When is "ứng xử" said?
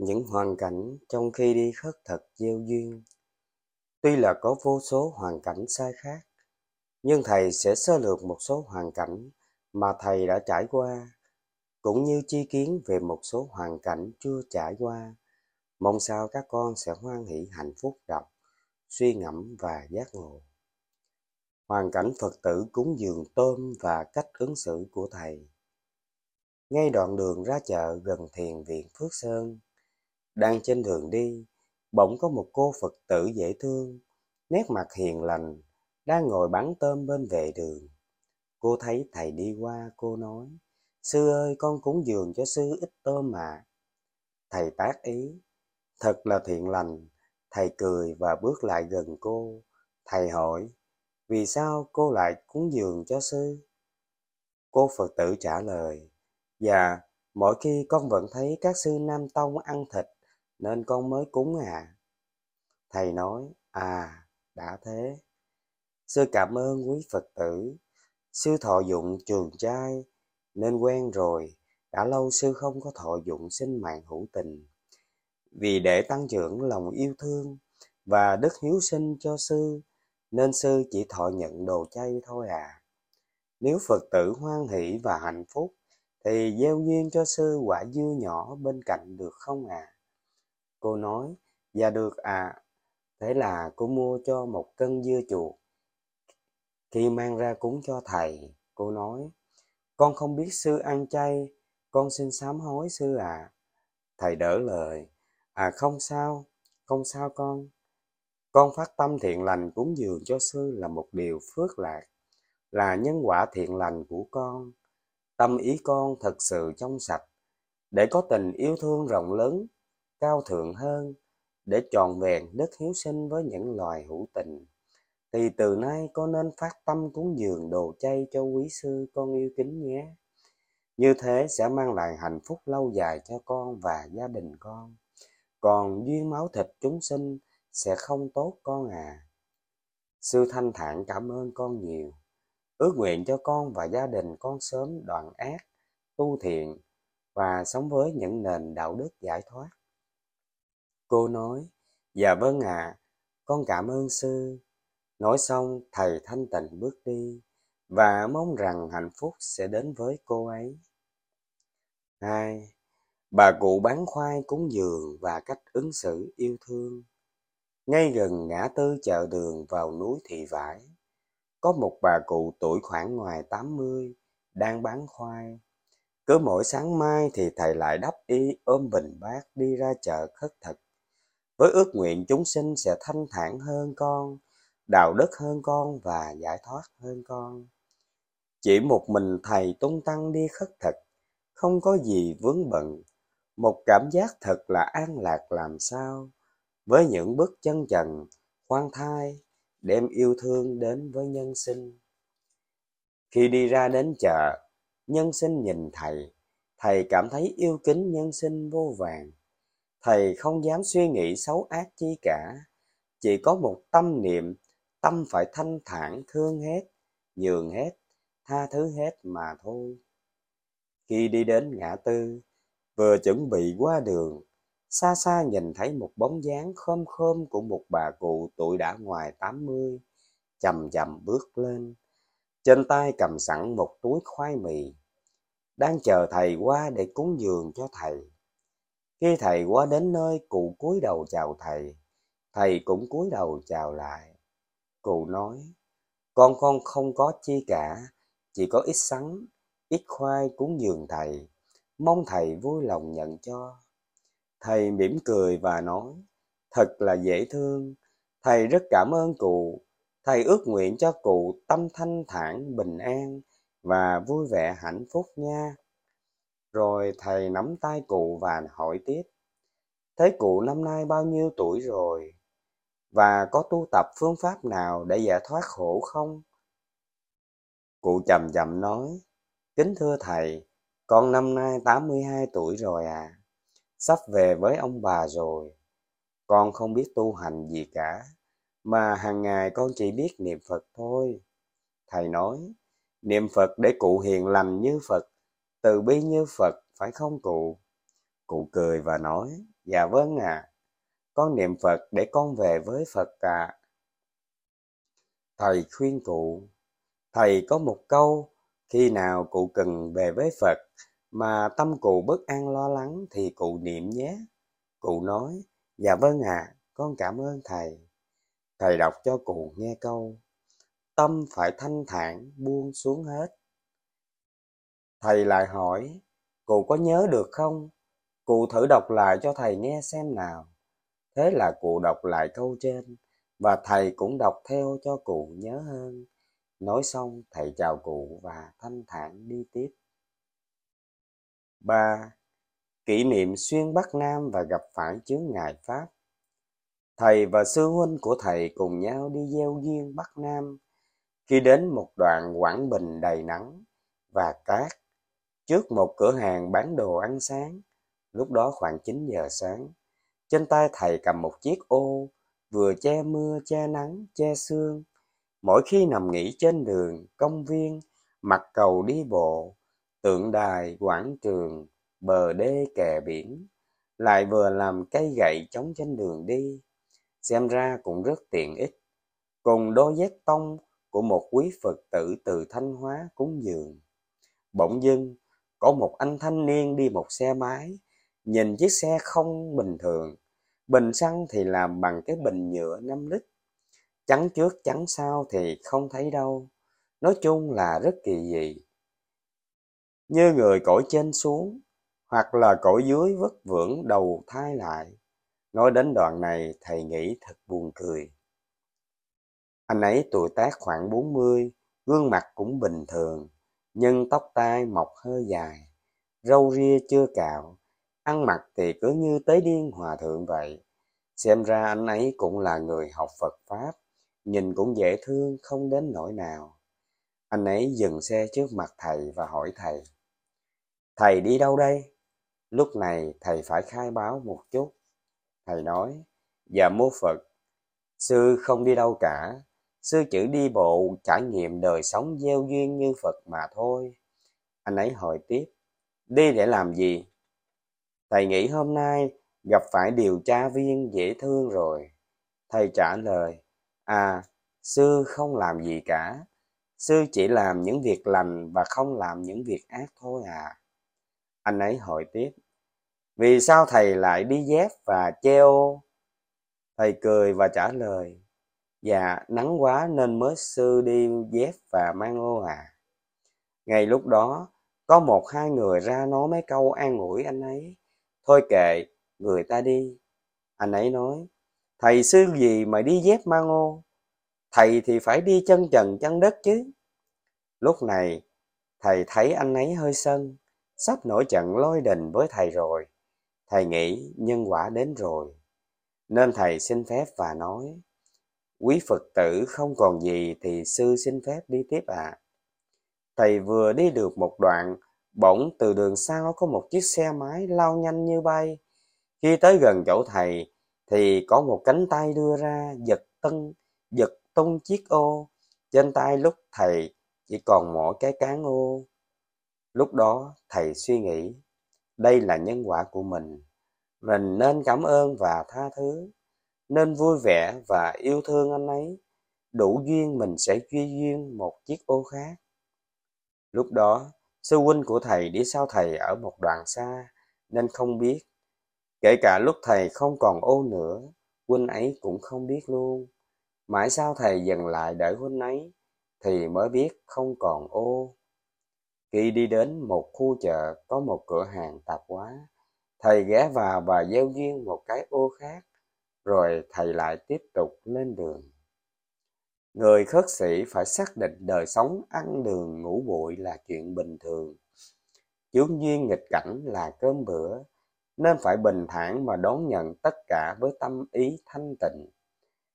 24.32-24.86, 165.72-166.32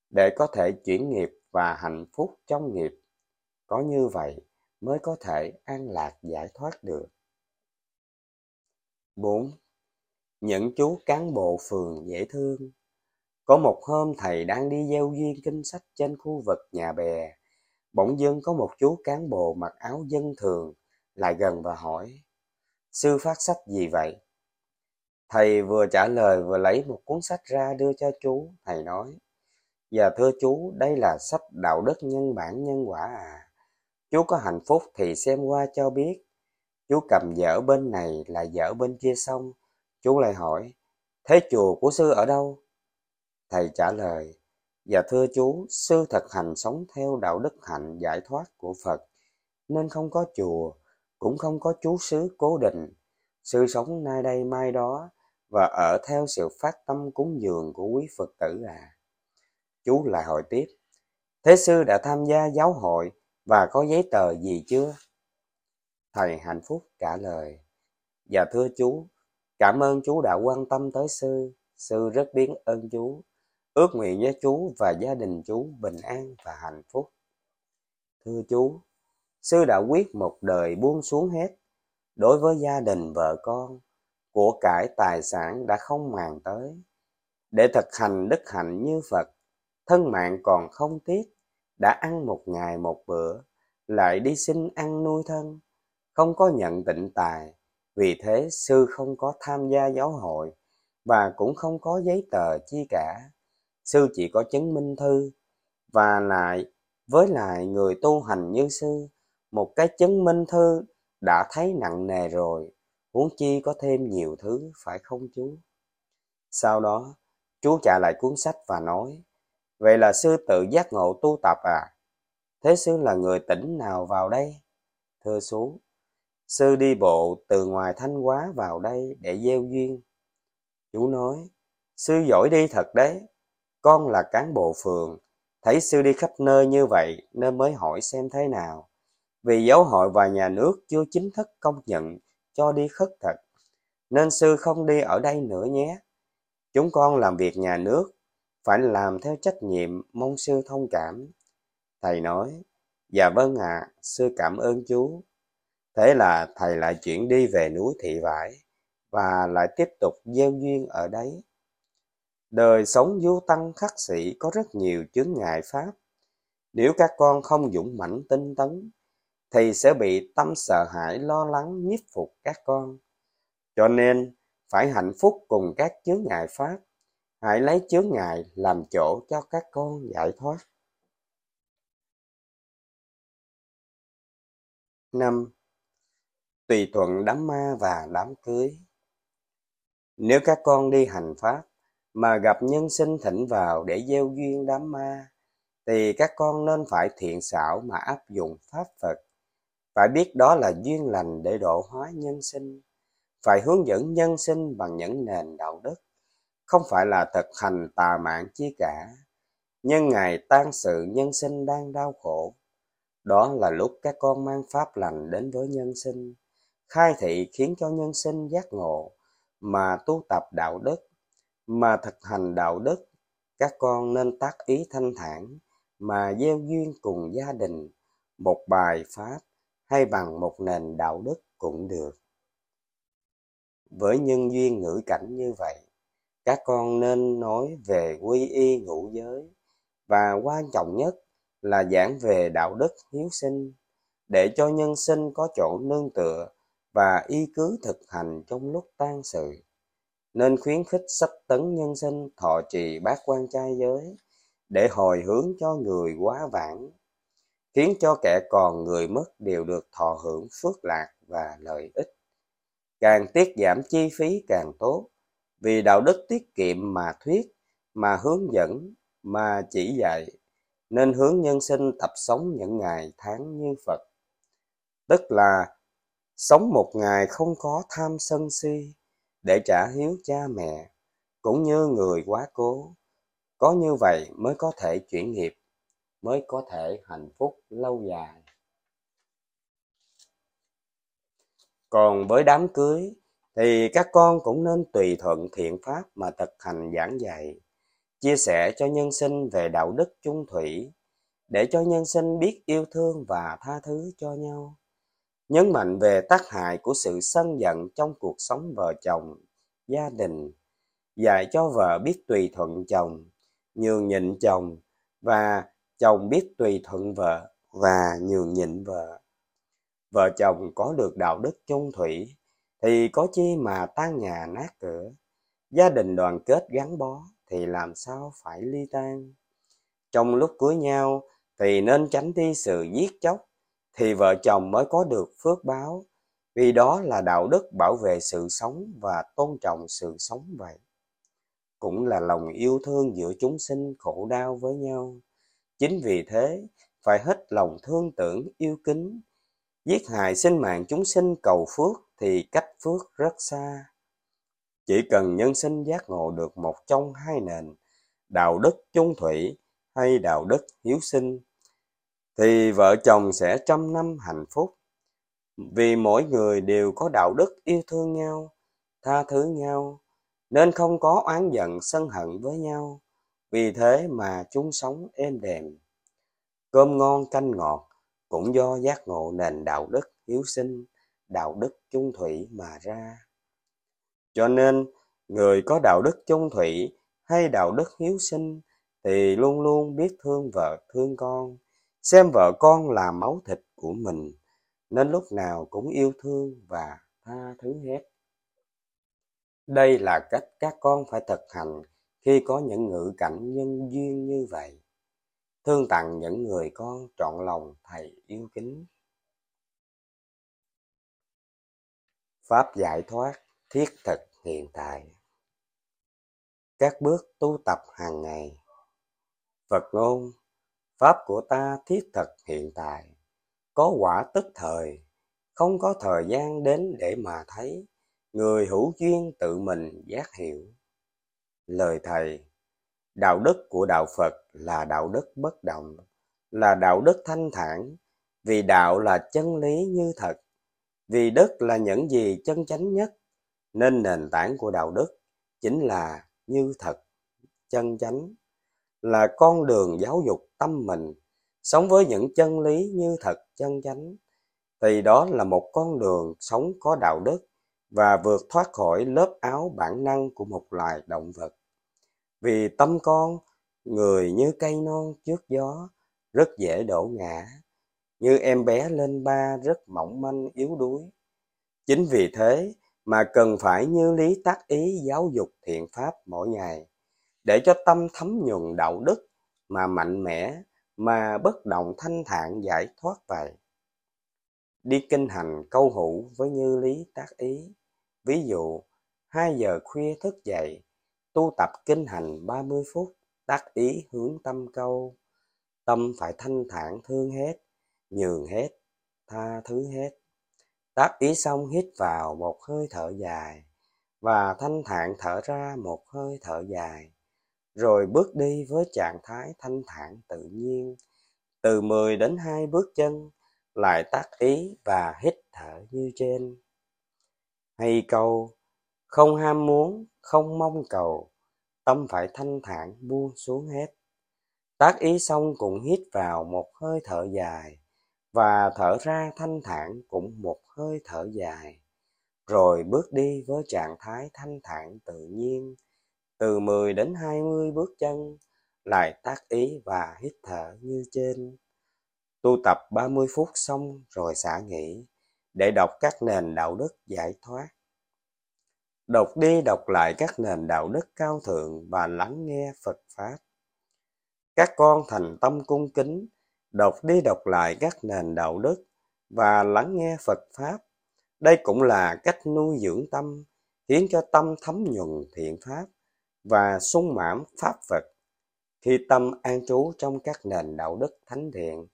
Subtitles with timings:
[0.09, 2.99] để có thể chuyển nghiệp và hạnh phúc trong nghiệp.
[3.67, 4.41] Có như vậy
[4.81, 7.07] mới có thể an lạc giải thoát được.
[9.15, 9.51] 4.
[10.41, 12.71] Những chú cán bộ phường dễ thương
[13.45, 17.35] có một hôm thầy đang đi gieo duyên kinh sách trên khu vực nhà bè.
[17.93, 20.73] Bỗng dưng có một chú cán bộ mặc áo dân thường
[21.13, 22.21] lại gần và hỏi
[22.91, 24.15] Sư phát sách gì vậy?
[25.29, 29.17] Thầy vừa trả lời vừa lấy một cuốn sách ra đưa cho chú, thầy nói,
[29.91, 33.49] Dạ thưa chú, đây là sách đạo đức nhân bản nhân quả à.
[34.11, 36.23] Chú có hạnh phúc thì xem qua cho biết.
[36.89, 39.51] Chú cầm dở bên này là dở bên kia xong.
[40.01, 40.73] Chú lại hỏi,
[41.23, 42.64] thế chùa của sư ở đâu?
[43.49, 44.39] Thầy trả lời,
[44.85, 49.01] Dạ thưa chú, sư thực hành sống theo đạo đức hạnh giải thoát của Phật,
[49.67, 50.73] nên không có chùa,
[51.19, 52.93] cũng không có chú xứ cố định.
[53.43, 55.09] Sư sống nay đây mai đó,
[55.49, 58.97] và ở theo sự phát tâm cúng dường của quý Phật tử à.
[59.83, 60.65] Chú lại hỏi tiếp,
[61.43, 63.11] Thế sư đã tham gia giáo hội
[63.45, 64.95] và có giấy tờ gì chưa?
[66.13, 67.59] Thầy hạnh phúc trả lời,
[68.25, 69.07] Dạ thưa chú,
[69.59, 73.23] cảm ơn chú đã quan tâm tới sư, sư rất biết ơn chú,
[73.75, 77.11] ước nguyện với chú và gia đình chú bình an và hạnh phúc.
[78.25, 78.81] Thưa chú,
[79.41, 81.55] sư đã quyết một đời buông xuống hết,
[82.15, 83.79] đối với gia đình vợ con,
[84.31, 86.81] của cải tài sản đã không màng tới,
[87.51, 89.27] để thực hành đức hạnh như Phật,
[89.87, 91.23] thân mạng còn không tiếc,
[91.81, 93.41] đã ăn một ngày một bữa,
[93.87, 95.59] lại đi xin ăn nuôi thân,
[96.13, 97.53] không có nhận tịnh tài,
[97.95, 100.51] vì thế sư không có tham gia giáo hội
[101.05, 103.29] và cũng không có giấy tờ chi cả.
[103.85, 105.31] Sư chỉ có chứng minh thư
[105.93, 106.65] và lại
[107.07, 109.07] với lại người tu hành như sư,
[109.51, 110.85] một cái chứng minh thư
[111.21, 112.71] đã thấy nặng nề rồi,
[113.13, 115.57] huống chi có thêm nhiều thứ phải không chú?
[116.51, 117.15] Sau đó,
[117.61, 119.23] chú trả lại cuốn sách và nói,
[119.79, 121.95] vậy là sư tự giác ngộ tu tập à?
[122.63, 124.55] Thế sư là người tỉnh nào vào đây?
[125.25, 125.79] Thưa chú,
[126.47, 130.01] sư đi bộ từ ngoài Thanh Hóa vào đây để gieo duyên.
[130.93, 131.49] Chú nói,
[131.95, 133.21] sư giỏi đi thật đấy,
[133.85, 135.17] con là cán bộ phường,
[135.61, 138.89] thấy sư đi khắp nơi như vậy nên mới hỏi xem thế nào.
[139.43, 142.17] Vì giáo hội và nhà nước chưa chính thức công nhận
[142.53, 143.35] cho đi khất thực,
[144.09, 145.99] nên sư không đi ở đây nữa nhé.
[146.73, 148.11] Chúng con làm việc nhà nước,
[148.63, 151.31] phải làm theo trách nhiệm, mong sư thông cảm.
[152.01, 152.61] Thầy nói,
[153.09, 155.23] dạ vâng ạ, à, sư cảm ơn chú.
[155.97, 158.51] Thế là thầy lại chuyển đi về núi Thị Vải
[159.11, 161.41] và lại tiếp tục gieo duyên ở đấy.
[162.55, 165.91] Đời sống vô tăng khắc sĩ có rất nhiều chướng ngại pháp.
[166.73, 168.91] Nếu các con không dũng mãnh tinh tấn,
[169.51, 172.97] thì sẽ bị tâm sợ hãi lo lắng nhiếp phục các con.
[173.75, 174.35] Cho nên,
[174.69, 176.79] phải hạnh phúc cùng các chướng ngại pháp.
[177.41, 180.57] Hãy lấy chướng ngại làm chỗ cho các con giải thoát.
[185.11, 185.51] năm
[186.67, 188.79] Tùy thuận đám ma và đám cưới
[190.17, 191.63] Nếu các con đi hành pháp,
[192.15, 195.27] mà gặp nhân sinh thỉnh vào để gieo duyên đám ma,
[195.87, 199.15] thì các con nên phải thiện xảo mà áp dụng pháp Phật.
[199.95, 202.81] Phải biết đó là duyên lành để độ hóa nhân sinh.
[203.45, 205.95] Phải hướng dẫn nhân sinh bằng những nền đạo đức,
[206.65, 209.09] không phải là thực hành tà mạng chi cả.
[209.83, 212.55] Nhân ngày tan sự nhân sinh đang đau khổ.
[213.23, 216.33] Đó là lúc các con mang pháp lành đến với nhân sinh,
[216.89, 219.11] khai thị khiến cho nhân sinh giác ngộ,
[219.59, 221.07] mà tu tập đạo đức
[221.67, 223.05] mà thực hành đạo đức,
[223.59, 225.59] các con nên tác ý thanh thản
[225.99, 227.89] mà gieo duyên cùng gia đình,
[228.37, 229.39] một bài pháp
[229.85, 232.11] hay bằng một nền đạo đức cũng được.
[233.89, 235.75] Với nhân duyên ngữ cảnh như vậy,
[236.45, 239.49] các con nên nói về quy y ngũ giới
[240.07, 241.15] và quan trọng nhất
[241.61, 243.73] là giảng về đạo đức hiếu sinh
[244.27, 246.47] để cho nhân sinh có chỗ nương tựa
[246.93, 249.64] và y cứ thực hành trong lúc tan sự
[250.35, 254.17] nên khuyến khích sách tấn nhân sinh, thọ trì bát quan trai giới
[254.69, 256.91] để hồi hướng cho người quá vãng,
[257.73, 262.07] khiến cho kẻ còn người mất đều được thọ hưởng phước lạc và lợi ích.
[262.99, 265.09] Càng tiết giảm chi phí càng tốt,
[265.59, 267.45] vì đạo đức tiết kiệm mà thuyết,
[267.93, 270.25] mà hướng dẫn, mà chỉ dạy,
[270.89, 273.99] nên hướng nhân sinh tập sống những ngày tháng như phật.
[275.07, 275.75] Tức là
[276.35, 278.93] sống một ngày không có tham sân si
[279.45, 280.91] để trả hiếu cha mẹ,
[281.41, 282.95] cũng như người quá cố.
[283.57, 285.55] Có như vậy mới có thể chuyển nghiệp,
[286.21, 288.41] mới có thể hạnh phúc lâu dài.
[291.89, 293.13] Còn với đám cưới,
[293.55, 297.59] thì các con cũng nên tùy thuận thiện pháp mà thực hành giảng dạy,
[298.21, 300.91] chia sẻ cho nhân sinh về đạo đức chung thủy,
[301.47, 304.77] để cho nhân sinh biết yêu thương và tha thứ cho nhau
[305.49, 309.35] nhấn mạnh về tác hại của sự sân giận trong cuộc sống vợ chồng,
[309.87, 310.51] gia đình,
[311.15, 313.25] dạy cho vợ biết tùy thuận chồng,
[313.75, 314.77] nhường nhịn chồng
[315.21, 315.63] và
[315.97, 319.21] chồng biết tùy thuận vợ và nhường nhịn vợ.
[320.11, 322.35] Vợ chồng có được đạo đức chung thủy
[322.81, 325.11] thì có chi mà tan nhà nát cửa.
[325.69, 329.33] Gia đình đoàn kết gắn bó thì làm sao phải ly tan.
[330.11, 331.23] Trong lúc cưới nhau
[331.59, 333.49] thì nên tránh đi sự giết chóc
[333.97, 336.05] thì vợ chồng mới có được phước báo.
[336.55, 340.75] Vì đó là đạo đức bảo vệ sự sống và tôn trọng sự sống vậy.
[341.79, 345.15] Cũng là lòng yêu thương giữa chúng sinh khổ đau với nhau.
[345.77, 346.67] Chính vì thế,
[347.03, 349.21] phải hết lòng thương tưởng, yêu kính.
[349.85, 353.85] Giết hại sinh mạng chúng sinh cầu phước thì cách phước rất xa.
[354.85, 357.75] Chỉ cần nhân sinh giác ngộ được một trong hai nền,
[358.29, 359.57] đạo đức chung thủy
[359.95, 361.39] hay đạo đức hiếu sinh
[362.37, 364.75] thì vợ chồng sẽ trăm năm hạnh phúc.
[365.57, 368.53] Vì mỗi người đều có đạo đức yêu thương nhau,
[369.01, 370.01] tha thứ nhau,
[370.49, 373.01] nên không có oán giận, sân hận với nhau.
[373.51, 375.77] Vì thế mà chúng sống êm đềm.
[376.71, 377.89] Cơm ngon canh ngọt
[378.29, 380.85] cũng do giác ngộ nền đạo đức hiếu sinh,
[381.27, 383.17] đạo đức chung thủy mà ra.
[384.33, 384.85] Cho nên,
[385.27, 388.61] người có đạo đức chung thủy hay đạo đức hiếu sinh
[389.03, 391.57] thì luôn luôn biết thương vợ, thương con
[392.05, 394.31] xem vợ con là máu thịt của mình,
[394.89, 398.09] nên lúc nào cũng yêu thương và tha thứ hết.
[399.67, 401.81] Đây là cách các con phải thực hành
[402.21, 404.81] khi có những ngữ cảnh nhân duyên như vậy.
[405.63, 408.85] Thương tặng những người con trọn lòng thầy yêu kính.
[412.43, 413.33] Pháp giải thoát
[413.69, 415.15] thiết thực hiện tại.
[416.77, 418.57] Các bước tu tập hàng ngày.
[419.69, 420.31] Phật ngôn
[420.97, 423.05] pháp của ta thiết thực hiện tại.
[423.73, 424.99] Có quả tức thời,
[425.53, 427.85] không có thời gian đến để mà thấy.
[428.33, 430.61] Người hữu duyên tự mình giác hiểu.
[431.67, 432.45] Lời thầy,
[433.15, 435.97] đạo đức của đạo phật là đạo đức bất động,
[436.51, 437.95] là đạo đức thanh thản.
[438.43, 440.37] Vì đạo là chân lý như thật,
[441.07, 443.17] vì đức là những gì chân chánh nhất.
[443.73, 445.17] Nên nền tảng của đạo đức
[445.61, 447.03] chính là như thật,
[447.69, 448.33] chân chánh,
[449.01, 451.13] là con đường giáo dục tâm mình,
[451.63, 454.15] sống với những chân lý như thật chân chánh.
[454.81, 457.47] Thì đó là một con đường sống có đạo đức
[457.89, 461.55] và vượt thoát khỏi lớp áo bản năng của một loài động vật.
[462.41, 463.37] Vì tâm con,
[463.85, 465.89] người như cây non trước gió,
[466.33, 467.47] rất dễ đổ ngã.
[468.19, 471.01] Như em bé lên ba rất mỏng manh, yếu đuối.
[471.85, 472.73] Chính vì thế
[473.05, 476.87] mà cần phải như lý tác ý giáo dục thiện pháp mỗi ngày
[477.43, 479.27] để cho tâm thấm nhuần đạo đức
[479.69, 480.61] mà mạnh mẽ,
[480.97, 483.51] mà bất động thanh thản giải thoát vậy.
[484.83, 487.73] Đi kinh hành câu hữu với như lý tác ý.
[488.23, 488.83] Ví dụ,
[489.27, 490.83] hai giờ khuya thức dậy,
[491.33, 495.15] tu tập kinh hành 30 phút, tác ý hướng tâm câu.
[495.85, 497.53] Tâm phải thanh thản thương hết,
[498.09, 498.69] nhường hết,
[499.27, 500.09] tha thứ hết.
[500.93, 503.63] Tác ý xong hít vào một hơi thở dài,
[504.21, 507.11] và thanh thản thở ra một hơi thở dài
[507.75, 510.95] rồi bước đi với trạng thái thanh thản tự nhiên.
[511.61, 513.29] Từ 10 đến 2 bước chân,
[513.75, 516.57] lại tác ý và hít thở như trên.
[517.77, 518.55] Hay câu,
[519.07, 521.31] không ham muốn, không mong cầu,
[521.85, 523.87] tâm phải thanh thản buông xuống hết.
[524.77, 527.77] Tác ý xong cũng hít vào một hơi thở dài
[528.33, 531.79] và thở ra thanh thản cũng một hơi thở dài.
[532.47, 535.75] Rồi bước đi với trạng thái thanh thản tự nhiên
[536.37, 538.37] từ 10 đến 20 bước chân
[538.85, 541.57] lại tác ý và hít thở như trên.
[542.41, 545.05] Tu tập 30 phút xong rồi xả nghỉ
[545.53, 547.67] để đọc các nền đạo đức giải thoát.
[549.07, 553.37] Đọc đi đọc lại các nền đạo đức cao thượng và lắng nghe Phật Pháp.
[554.55, 556.27] Các con thành tâm cung kính,
[556.71, 558.85] đọc đi đọc lại các nền đạo đức
[559.29, 560.77] và lắng nghe Phật Pháp.
[561.39, 563.43] Đây cũng là cách nuôi dưỡng tâm,
[563.87, 565.85] khiến cho tâm thấm nhuần thiện Pháp
[566.49, 568.03] và sung mãn pháp Phật.
[568.81, 571.87] Khi tâm an trú trong các nền đạo đức thánh thiện,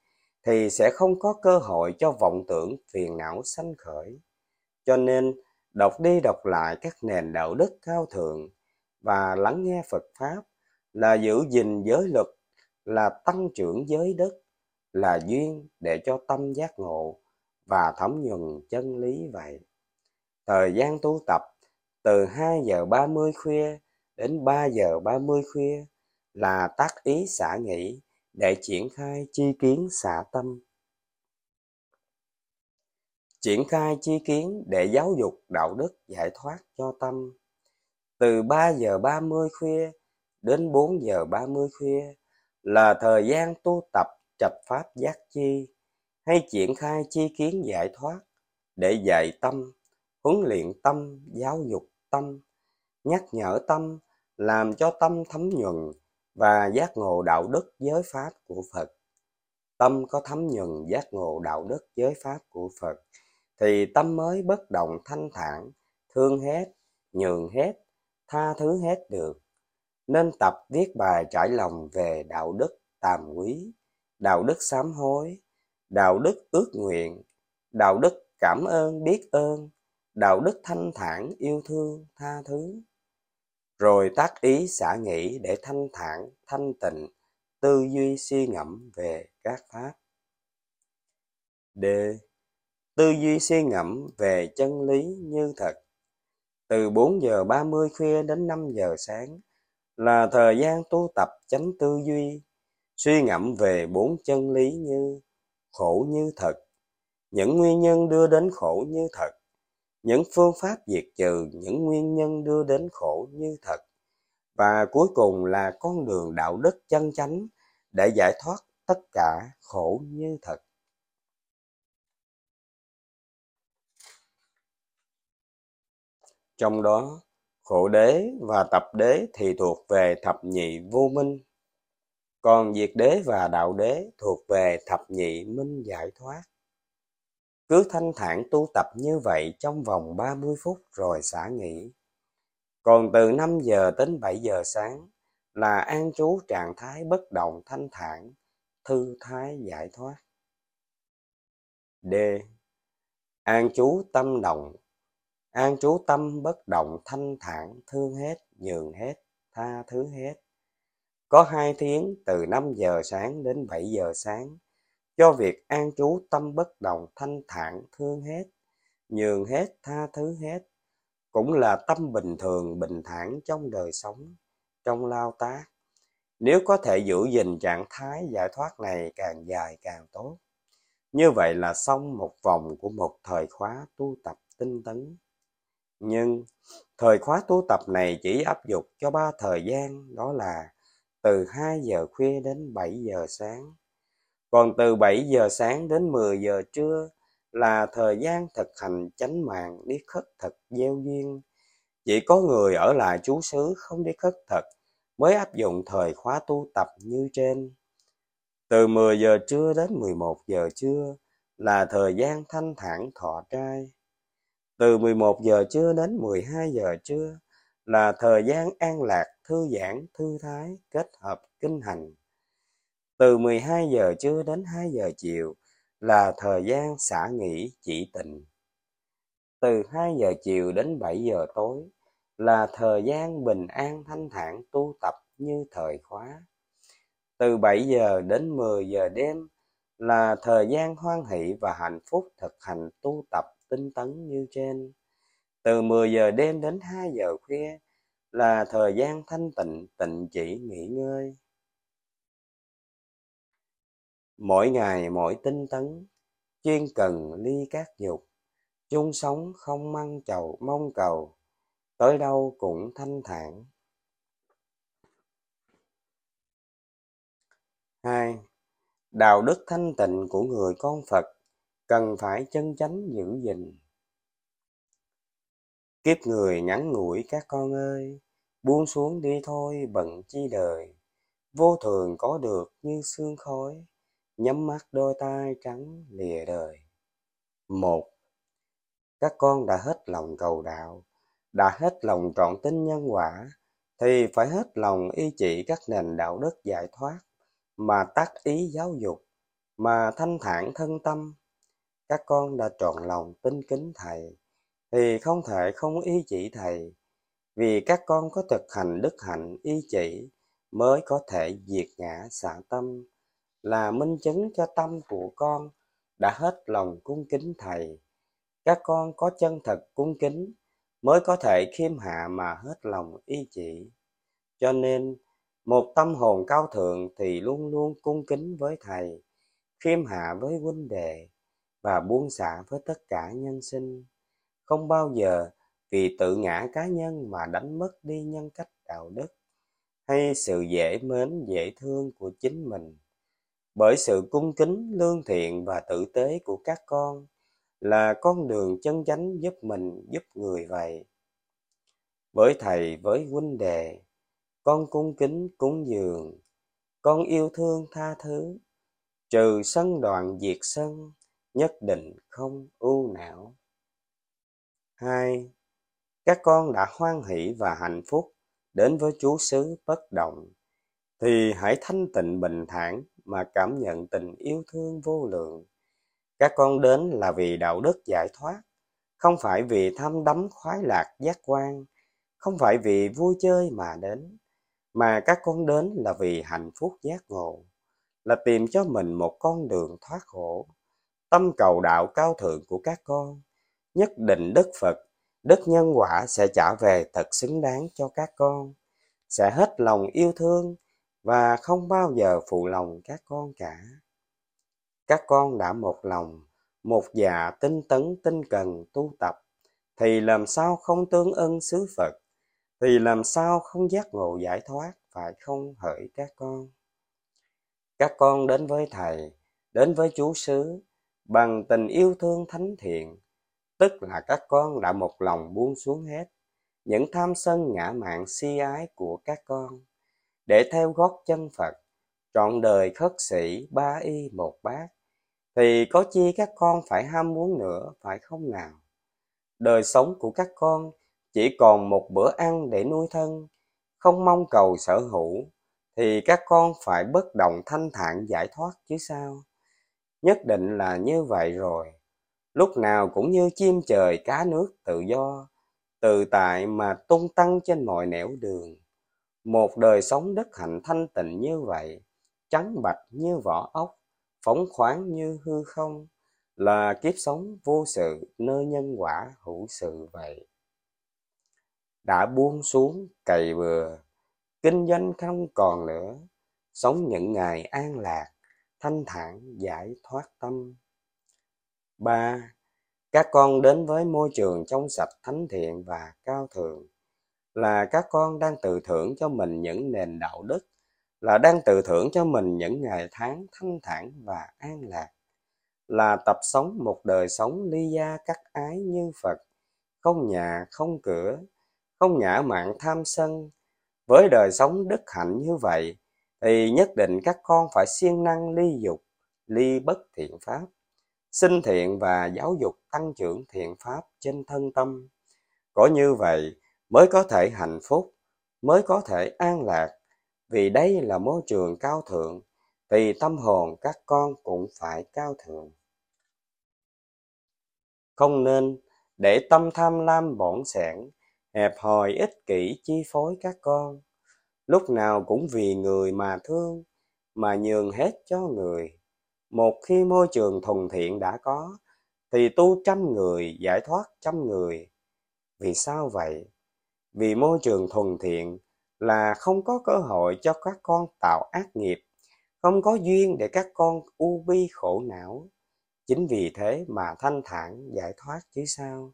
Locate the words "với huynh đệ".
330.39-331.30, 352.97-354.01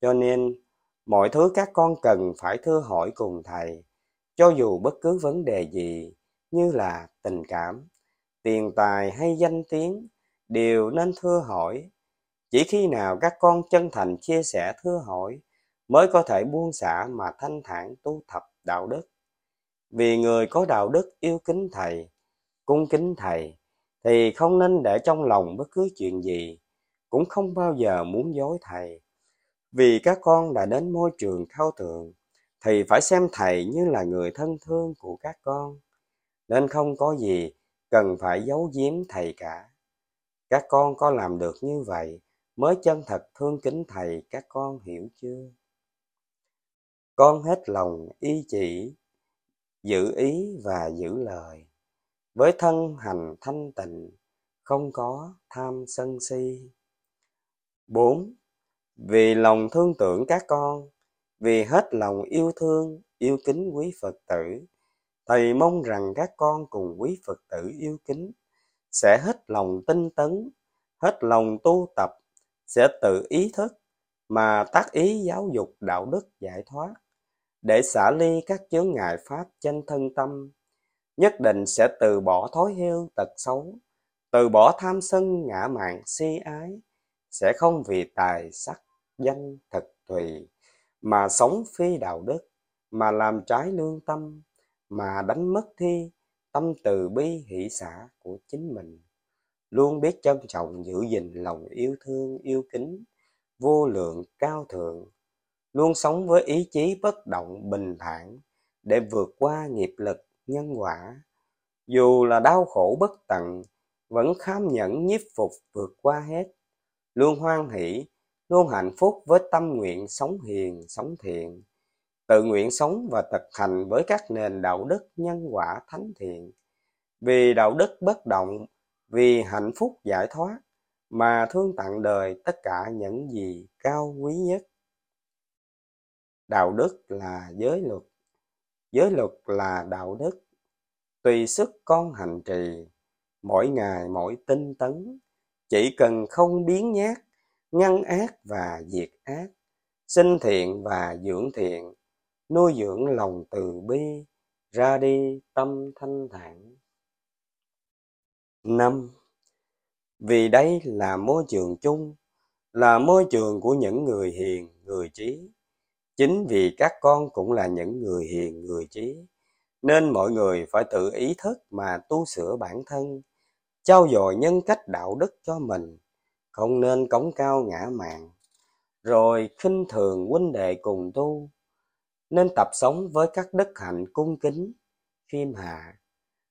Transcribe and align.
Cho 0.00 0.12
nên, 0.12 0.54
mọi 1.06 1.28
thứ 1.28 1.50
các 1.54 1.70
con 1.72 1.94
cần 2.02 2.32
phải 2.38 2.58
thưa 2.62 2.80
hỏi 2.80 3.10
cùng 3.14 3.42
Thầy, 3.44 3.84
cho 4.34 4.48
dù 4.48 4.78
bất 4.78 4.94
cứ 5.00 5.18
vấn 5.22 5.44
đề 5.44 5.70
gì 5.72 6.14
như 6.50 6.72
là 6.72 7.08
tình 7.22 7.42
cảm, 7.48 7.88
tiền 8.42 8.72
tài 8.76 9.12
hay 9.12 9.36
danh 9.38 9.62
tiếng, 9.70 10.08
đều 10.48 10.90
nên 10.90 11.12
thưa 11.20 11.44
hỏi. 11.46 11.90
Chỉ 12.50 12.64
khi 12.64 12.86
nào 12.86 13.18
các 13.20 13.32
con 13.38 13.62
chân 13.70 13.88
thành 13.92 14.16
chia 14.20 14.42
sẻ 14.42 14.72
thưa 14.82 15.02
hỏi, 15.06 15.40
mới 15.88 16.08
có 16.12 16.22
thể 16.22 16.44
buông 16.44 16.72
xả 16.72 17.08
mà 17.10 17.32
thanh 17.38 17.60
thản 17.64 17.94
tu 18.02 18.22
thập 18.28 18.42
đạo 18.64 18.86
đức. 18.86 19.02
Vì 19.90 20.16
người 20.16 20.46
có 20.46 20.64
đạo 20.68 20.88
đức 20.88 21.14
yêu 21.20 21.38
kính 21.44 21.68
thầy, 21.72 22.08
cung 22.66 22.86
kính 22.86 23.14
thầy, 23.16 23.56
thì 24.04 24.32
không 24.32 24.58
nên 24.58 24.82
để 24.82 24.98
trong 25.04 25.24
lòng 25.24 25.56
bất 25.56 25.68
cứ 25.70 25.88
chuyện 25.96 26.22
gì, 26.22 26.58
cũng 27.10 27.24
không 27.28 27.54
bao 27.54 27.74
giờ 27.74 28.04
muốn 28.04 28.34
dối 28.34 28.58
thầy. 28.60 29.00
Vì 29.72 29.98
các 29.98 30.18
con 30.20 30.54
đã 30.54 30.66
đến 30.66 30.90
môi 30.90 31.10
trường 31.18 31.46
cao 31.48 31.70
thượng, 31.70 32.12
thì 32.64 32.82
phải 32.88 33.00
xem 33.00 33.28
thầy 33.32 33.64
như 33.64 33.84
là 33.84 34.02
người 34.02 34.30
thân 34.34 34.56
thương 34.66 34.94
của 34.98 35.16
các 35.16 35.38
con, 35.42 35.80
nên 36.48 36.68
không 36.68 36.96
có 36.96 37.16
gì 37.16 37.52
cần 37.90 38.16
phải 38.20 38.42
giấu 38.42 38.70
giếm 38.74 38.94
thầy 39.08 39.34
cả. 39.36 39.70
Các 40.50 40.64
con 40.68 40.96
có 40.96 41.10
làm 41.10 41.38
được 41.38 41.54
như 41.60 41.82
vậy 41.86 42.20
mới 42.56 42.74
chân 42.82 43.02
thật 43.06 43.26
thương 43.34 43.60
kính 43.60 43.84
thầy 43.88 44.22
các 44.30 44.44
con 44.48 44.80
hiểu 44.80 45.08
chưa? 45.22 45.50
Con 47.16 47.42
hết 47.42 47.68
lòng 47.68 48.08
ý 48.20 48.44
chỉ, 48.48 48.94
giữ 49.82 50.14
ý 50.16 50.56
và 50.64 50.90
giữ 50.94 51.16
lời. 51.16 51.66
Với 52.34 52.52
thân 52.58 52.96
hành 52.98 53.34
thanh 53.40 53.72
tịnh, 53.72 54.10
không 54.62 54.92
có 54.92 55.34
tham 55.50 55.84
sân 55.88 56.18
si. 56.20 56.70
Bốn, 57.86 58.34
vì 58.96 59.34
lòng 59.34 59.68
thương 59.72 59.94
tưởng 59.98 60.24
các 60.28 60.44
con, 60.48 60.88
vì 61.40 61.64
hết 61.64 61.88
lòng 61.90 62.22
yêu 62.22 62.52
thương, 62.56 63.02
yêu 63.18 63.38
kính 63.44 63.70
quý 63.72 63.92
phật 64.00 64.14
tử, 64.26 64.66
thầy 65.26 65.54
mong 65.54 65.82
rằng 65.82 66.12
các 66.16 66.30
con 66.36 66.66
cùng 66.70 67.00
quý 67.00 67.20
phật 67.26 67.40
tử 67.48 67.70
yêu 67.78 67.98
kính, 68.04 68.32
sẽ 68.92 69.18
hết 69.22 69.44
lòng 69.50 69.80
tinh 69.86 70.10
tấn, 70.10 70.50
hết 70.98 71.18
lòng 71.20 71.58
tu 71.64 71.88
tập, 71.96 72.10
sẽ 72.66 72.88
tự 73.02 73.26
ý 73.28 73.50
thức 73.54 73.72
mà 74.28 74.64
tác 74.72 74.92
ý 74.92 75.22
giáo 75.22 75.50
dục 75.54 75.76
đạo 75.80 76.06
đức 76.06 76.28
giải 76.40 76.62
thoát 76.66 76.94
để 77.62 77.82
xả 77.82 78.10
ly 78.10 78.40
các 78.46 78.62
chướng 78.70 78.94
ngại 78.94 79.16
pháp 79.28 79.44
trên 79.60 79.82
thân 79.86 80.14
tâm, 80.14 80.50
nhất 81.16 81.34
định 81.40 81.66
sẽ 81.66 81.88
từ 82.00 82.20
bỏ 82.20 82.50
thói 82.54 82.74
heo 82.74 83.08
tật 83.16 83.28
xấu, 83.36 83.78
từ 84.30 84.48
bỏ 84.48 84.76
tham 84.78 85.00
sân 85.00 85.46
ngã 85.46 85.68
mạn 85.68 86.02
si 86.06 86.38
ái, 86.44 86.80
sẽ 87.30 87.52
không 87.56 87.82
vì 87.88 88.04
tài 88.14 88.52
sắc 88.52 88.82
danh 89.18 89.58
thực 89.70 89.84
tùy 90.06 90.48
mà 91.00 91.28
sống 91.28 91.64
phi 91.76 91.98
đạo 91.98 92.22
đức 92.26 92.48
mà 92.90 93.10
làm 93.10 93.40
trái 93.46 93.72
lương 93.72 94.00
tâm 94.00 94.42
mà 94.88 95.22
đánh 95.28 95.52
mất 95.52 95.64
thi 95.78 96.10
tâm 96.52 96.72
từ 96.84 97.08
bi 97.08 97.44
hỷ 97.46 97.68
xã 97.70 98.08
của 98.18 98.38
chính 98.46 98.74
mình. 98.74 99.00
Luôn 99.70 100.00
biết 100.00 100.18
trân 100.22 100.38
trọng 100.48 100.84
giữ 100.84 101.02
gìn 101.10 101.32
lòng 101.32 101.68
yêu 101.68 101.96
thương 102.00 102.38
yêu 102.38 102.64
kính 102.72 103.04
vô 103.58 103.86
lượng 103.86 104.22
cao 104.38 104.64
thượng 104.68 105.06
luôn 105.76 105.94
sống 105.94 106.26
với 106.26 106.42
ý 106.42 106.68
chí 106.70 106.98
bất 107.02 107.26
động, 107.26 107.70
bình 107.70 107.96
thản, 107.98 108.40
để 108.82 109.00
vượt 109.10 109.28
qua 109.38 109.66
nghiệp 109.66 109.94
lực, 109.96 110.16
nhân 110.46 110.80
quả. 110.80 111.20
Dù 111.86 112.24
là 112.24 112.40
đau 112.40 112.64
khổ 112.64 112.96
bất 113.00 113.10
tận, 113.28 113.62
vẫn 114.08 114.32
kham 114.38 114.68
nhẫn 114.68 115.06
nhiếp 115.06 115.20
phục 115.36 115.50
vượt 115.72 115.90
qua 116.02 116.20
hết. 116.20 116.44
Luôn 117.14 117.38
hoan 117.38 117.70
hỷ, 117.70 118.06
luôn 118.48 118.68
hạnh 118.68 118.90
phúc 118.98 119.22
với 119.26 119.40
tâm 119.50 119.68
nguyện 119.68 120.08
sống 120.08 120.40
hiền, 120.40 120.84
sống 120.88 121.14
thiện. 121.22 121.62
Tự 122.26 122.42
nguyện 122.42 122.70
sống 122.70 123.08
và 123.10 123.22
thực 123.32 123.42
hành 123.52 123.88
với 123.88 124.02
các 124.06 124.30
nền 124.30 124.62
đạo 124.62 124.84
đức, 124.84 125.08
nhân 125.16 125.46
quả, 125.50 125.80
thánh 125.88 126.12
thiện. 126.20 126.52
Vì 127.20 127.54
đạo 127.54 127.74
đức 127.74 127.98
bất 128.00 128.26
động, 128.26 128.66
vì 129.08 129.42
hạnh 129.42 129.72
phúc 129.76 130.00
giải 130.04 130.26
thoát, 130.30 130.58
mà 131.10 131.46
thương 131.50 131.76
tặng 131.76 132.02
đời 132.02 132.40
tất 132.44 132.56
cả 132.62 132.90
những 132.92 133.28
gì 133.30 133.66
cao 133.78 134.14
quý 134.20 134.34
nhất 134.34 134.62
đạo 136.48 136.72
đức 136.72 137.04
là 137.08 137.50
giới 137.56 137.80
luật. 137.80 138.02
Giới 138.92 139.10
luật 139.10 139.30
là 139.46 139.86
đạo 139.90 140.14
đức. 140.14 140.42
Tùy 141.22 141.46
sức 141.46 141.70
con 141.84 142.12
hành 142.12 142.40
trì, 142.44 142.86
mỗi 143.42 143.68
ngày 143.68 144.08
mỗi 144.08 144.36
tinh 144.46 144.74
tấn. 144.74 145.18
Chỉ 145.68 145.94
cần 145.96 146.26
không 146.30 146.66
biến 146.66 146.92
nhát, 146.92 147.18
ngăn 147.72 148.02
ác 148.02 148.36
và 148.44 148.82
diệt 148.86 149.10
ác, 149.24 149.46
sinh 150.06 150.38
thiện 150.40 150.82
và 150.82 151.16
dưỡng 151.24 151.50
thiện, 151.54 151.94
nuôi 152.48 152.74
dưỡng 152.78 153.06
lòng 153.06 153.44
từ 153.50 153.80
bi, 153.80 154.24
ra 154.72 154.98
đi 154.98 155.40
tâm 155.54 155.90
thanh 155.96 156.28
thản. 156.30 156.76
Năm, 158.62 159.10
vì 160.18 160.48
đây 160.48 160.80
là 160.84 161.16
môi 161.16 161.44
trường 161.48 161.76
chung, 161.80 162.14
là 162.72 162.98
môi 162.98 163.26
trường 163.30 163.60
của 163.60 163.74
những 163.74 164.04
người 164.04 164.30
hiền, 164.30 164.68
người 164.84 165.10
trí 165.12 165.50
chính 166.16 166.46
vì 166.46 166.74
các 166.78 166.92
con 167.00 167.30
cũng 167.30 167.52
là 167.52 167.66
những 167.66 168.02
người 168.02 168.24
hiền, 168.24 168.64
người 168.64 168.86
trí, 168.90 169.16
nên 169.82 170.12
mọi 170.12 170.30
người 170.30 170.66
phải 170.72 170.84
tự 170.90 171.10
ý 171.14 171.34
thức 171.38 171.58
mà 171.70 171.98
tu 172.08 172.24
sửa 172.24 172.56
bản 172.56 172.82
thân, 172.86 173.22
trau 173.82 174.08
dồi 174.08 174.36
nhân 174.36 174.60
cách 174.60 174.88
đạo 174.88 175.14
đức 175.14 175.38
cho 175.42 175.58
mình, 175.58 175.98
không 176.50 176.80
nên 176.80 177.08
cống 177.08 177.32
cao 177.32 177.64
ngã 177.64 177.86
mạn. 177.92 178.30
Rồi 179.02 179.50
khinh 179.58 179.84
thường 179.88 180.26
huynh 180.26 180.52
đệ 180.52 180.74
cùng 180.74 181.12
tu, 181.14 181.50
nên 182.30 182.48
tập 182.56 182.68
sống 182.72 183.08
với 183.12 183.28
các 183.32 183.54
đức 183.54 183.68
hạnh 183.74 184.04
cung 184.12 184.38
kính, 184.38 184.72
khiêm 185.32 185.54
hạ, 185.54 185.98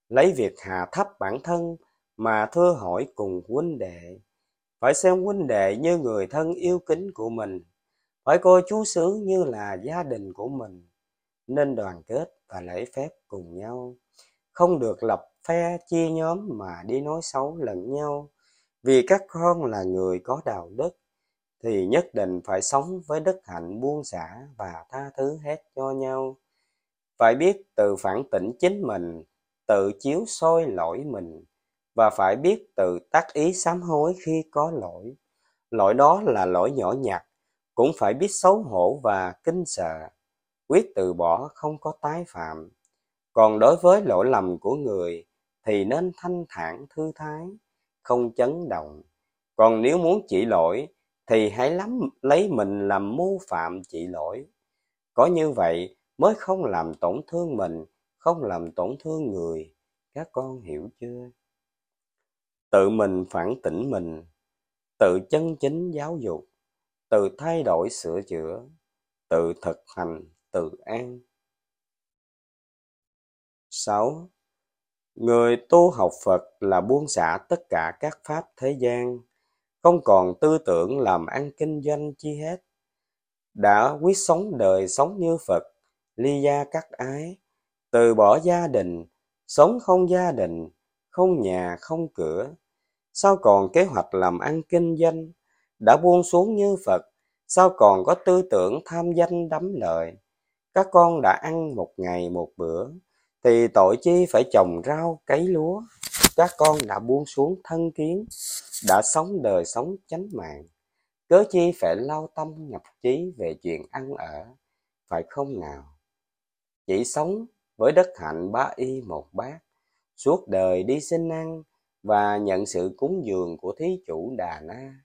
lấy 0.10 0.34
việc 0.34 0.60
hạ 0.60 0.88
thấp 0.92 1.08
bản 1.20 1.38
thân 1.44 1.76
mà 2.18 2.50
thưa 2.52 2.72
hỏi 2.72 3.08
cùng 3.16 3.42
huynh 3.48 3.78
đệ. 3.78 4.20
Phải 4.80 4.94
xem 4.94 5.24
huynh 5.24 5.48
đệ 5.48 5.78
như 5.78 5.98
người 5.98 6.28
thân 6.28 6.54
yêu 6.54 6.80
kính 6.80 7.12
của 7.14 7.30
mình 7.30 7.64
phải 8.26 8.38
coi 8.38 8.64
chú 8.68 8.86
xứ 8.86 9.20
như 9.24 9.44
là 9.44 9.78
gia 9.84 10.04
đình 10.04 10.34
của 10.34 10.50
mình, 10.50 10.88
nên 11.48 11.76
đoàn 11.76 12.04
kết 12.04 12.30
và 12.48 12.62
lễ 12.62 12.86
phép 12.96 13.10
cùng 13.28 13.58
nhau. 13.58 13.96
Không 14.52 14.80
được 14.80 15.04
lập 15.04 15.26
phe 15.48 15.78
chia 15.88 16.10
nhóm 16.10 16.50
mà 16.52 16.84
đi 16.86 17.02
nói 17.02 17.20
xấu 17.24 17.58
lẫn 17.58 17.94
nhau. 17.94 18.30
Vì 18.84 19.06
các 19.08 19.22
con 19.28 19.66
là 19.66 19.84
người 19.84 20.20
có 20.20 20.42
đạo 20.46 20.70
đức, 20.78 20.90
thì 21.64 21.88
nhất 21.88 22.06
định 22.14 22.42
phải 22.46 22.62
sống 22.62 23.02
với 23.08 23.20
đức 23.20 23.40
hạnh 23.44 23.82
buông 23.82 24.04
xả 24.04 24.48
và 24.58 24.86
tha 24.90 25.12
thứ 25.18 25.38
hết 25.44 25.64
cho 25.76 25.92
nhau. 25.92 26.38
Phải 27.18 27.36
biết 27.36 27.76
tự 27.76 27.96
phản 28.00 28.24
tỉnh 28.32 28.52
chính 28.60 28.82
mình, 28.82 29.24
tự 29.68 29.92
chiếu 30.00 30.24
soi 30.28 30.68
lỗi 30.68 31.04
mình, 31.06 31.44
và 31.96 32.10
phải 32.10 32.36
biết 32.36 32.76
tự 32.76 33.00
tác 33.12 33.34
ý 33.34 33.54
sám 33.54 33.82
hối 33.82 34.16
khi 34.26 34.44
có 34.52 34.72
lỗi. 34.72 35.16
Lỗi 35.72 35.94
đó 35.94 36.22
là 36.26 36.46
lỗi 36.46 36.72
nhỏ 36.72 36.92
nhặt 36.92 37.24
cũng 37.76 37.92
phải 37.98 38.14
biết 38.14 38.28
xấu 38.30 38.64
hổ 38.64 39.00
và 39.04 39.34
kinh 39.44 39.64
sợ. 39.66 40.10
Quyết 40.68 40.92
từ 40.96 41.14
bỏ 41.14 41.50
không 41.54 41.78
có 41.78 41.94
tái 42.02 42.24
phạm. 42.28 42.70
Còn 43.34 43.60
đối 43.60 43.76
với 43.82 44.02
lỗi 44.02 44.26
lầm 44.30 44.60
của 44.60 44.76
người 44.76 45.26
thì 45.66 45.86
nên 45.86 46.12
thanh 46.18 46.46
thản 46.50 46.86
thư 46.90 47.12
thái, 47.16 47.48
không 48.02 48.34
chấn 48.36 48.70
động. 48.70 49.02
Còn 49.56 49.82
nếu 49.82 49.98
muốn 49.98 50.26
chỉ 50.28 50.46
lỗi 50.46 50.88
thì 51.28 51.50
hãy 51.50 51.72
lắm, 51.72 52.00
lấy 52.22 52.50
mình 52.50 52.88
làm 52.88 53.16
mưu 53.16 53.40
phạm 53.48 53.82
chỉ 53.84 54.08
lỗi. 54.08 54.46
Có 55.14 55.26
như 55.26 55.52
vậy 55.52 55.98
mới 56.18 56.36
không 56.36 56.66
làm 56.66 56.94
tổn 56.94 57.22
thương 57.28 57.58
mình, 57.58 57.86
không 58.18 58.44
làm 58.44 58.72
tổn 58.72 58.96
thương 59.00 59.32
người. 59.32 59.74
Các 60.14 60.30
con 60.32 60.62
hiểu 60.62 60.90
chưa? 61.00 61.30
Tự 62.70 62.90
mình 62.90 63.26
phản 63.30 63.56
tỉnh 63.64 63.92
mình, 63.92 64.26
tự 65.00 65.20
chân 65.30 65.56
chính 65.56 65.92
giáo 65.92 66.18
dục 66.22 66.48
tự 67.10 67.30
thay 67.38 67.64
đổi 67.64 67.90
sửa 67.90 68.22
chữa 68.22 68.64
tự 69.30 69.54
thực 69.62 69.78
hành 69.96 70.24
tự 70.52 70.72
an 70.86 71.20
6. 73.70 74.30
Người 75.16 75.58
tu 75.70 75.92
học 75.92 76.12
Phật 76.26 76.42
là 76.60 76.82
buông 76.82 77.08
xả 77.08 77.38
tất 77.50 77.70
cả 77.70 77.98
các 78.00 78.20
pháp 78.24 78.46
thế 78.58 78.72
gian, 78.80 79.20
không 79.82 80.04
còn 80.04 80.34
tư 80.42 80.58
tưởng 80.58 81.00
làm 81.00 81.26
ăn 81.26 81.52
kinh 81.58 81.82
doanh 81.82 82.14
chi 82.18 82.36
hết. 82.36 82.64
Đã 83.54 83.98
quyết 84.02 84.18
sống 84.18 84.58
đời 84.58 84.88
sống 84.88 85.20
như 85.20 85.38
Phật, 85.48 85.64
ly 86.16 86.42
gia 86.42 86.64
các 86.64 86.92
ái, 86.92 87.38
từ 87.92 88.14
bỏ 88.14 88.40
gia 88.44 88.68
đình, 88.68 89.06
sống 89.48 89.80
không 89.80 90.10
gia 90.10 90.32
đình, 90.32 90.70
không 91.10 91.42
nhà 91.42 91.78
không 91.80 92.14
cửa. 92.14 92.54
Sao 93.14 93.38
còn 93.38 93.72
kế 93.74 93.84
hoạch 93.84 94.14
làm 94.14 94.40
ăn 94.40 94.62
kinh 94.70 94.98
doanh, 94.98 95.32
đã 95.86 95.98
buông 96.04 96.24
xuống 96.24 96.56
như 96.56 96.76
Phật, 96.86 97.02
sao 97.48 97.70
còn 97.78 98.04
có 98.04 98.16
tư 98.26 98.42
tưởng 98.52 98.80
tham 98.86 99.12
danh 99.12 99.50
đắm 99.50 99.74
lợi. 99.74 100.14
Các 100.74 100.88
con 100.92 101.22
đã 101.22 101.32
ăn 101.32 101.76
một 101.76 101.94
ngày 101.98 102.30
một 102.30 102.50
bữa, 102.58 102.88
thì 103.44 103.68
tội 103.68 103.98
chi 104.02 104.26
phải 104.30 104.44
trồng 104.52 104.82
rau 104.86 105.22
cấy 105.26 105.48
lúa? 105.48 105.82
Các 106.36 106.52
con 106.58 106.78
đã 106.88 107.00
buông 107.00 107.26
xuống 107.26 107.60
thân 107.64 107.92
kiến 107.92 108.26
đã 108.88 109.02
sống 109.14 109.42
đời 109.42 109.66
sống 109.66 109.96
chánh 110.08 110.28
mạng. 110.34 110.64
Cớ 111.30 111.44
chi 111.50 111.72
phải 111.82 111.96
lao 111.96 112.30
tâm 112.36 112.54
nhập 112.58 112.82
trí 113.04 113.34
về 113.38 113.56
chuyện 113.62 113.86
ăn 113.92 114.14
ở? 114.14 114.46
Phải 115.08 115.24
không 115.30 115.60
nào? 115.60 115.84
Chỉ 116.88 117.06
sống 117.06 117.46
với 117.78 117.92
đất 117.92 118.08
hạnh 118.16 118.52
ba 118.52 118.74
y 118.76 119.02
một 119.02 119.28
bát 119.34 119.60
suốt 120.16 120.48
đời 120.48 120.84
đi 120.84 121.00
xin 121.00 121.30
ăn 121.30 121.64
và 122.04 122.38
nhận 122.38 122.66
sự 122.66 122.96
cúng 122.98 123.22
dường 123.26 123.58
của 123.58 123.74
thí 123.80 124.04
chủ 124.08 124.36
đà 124.38 124.62
na 124.64 125.05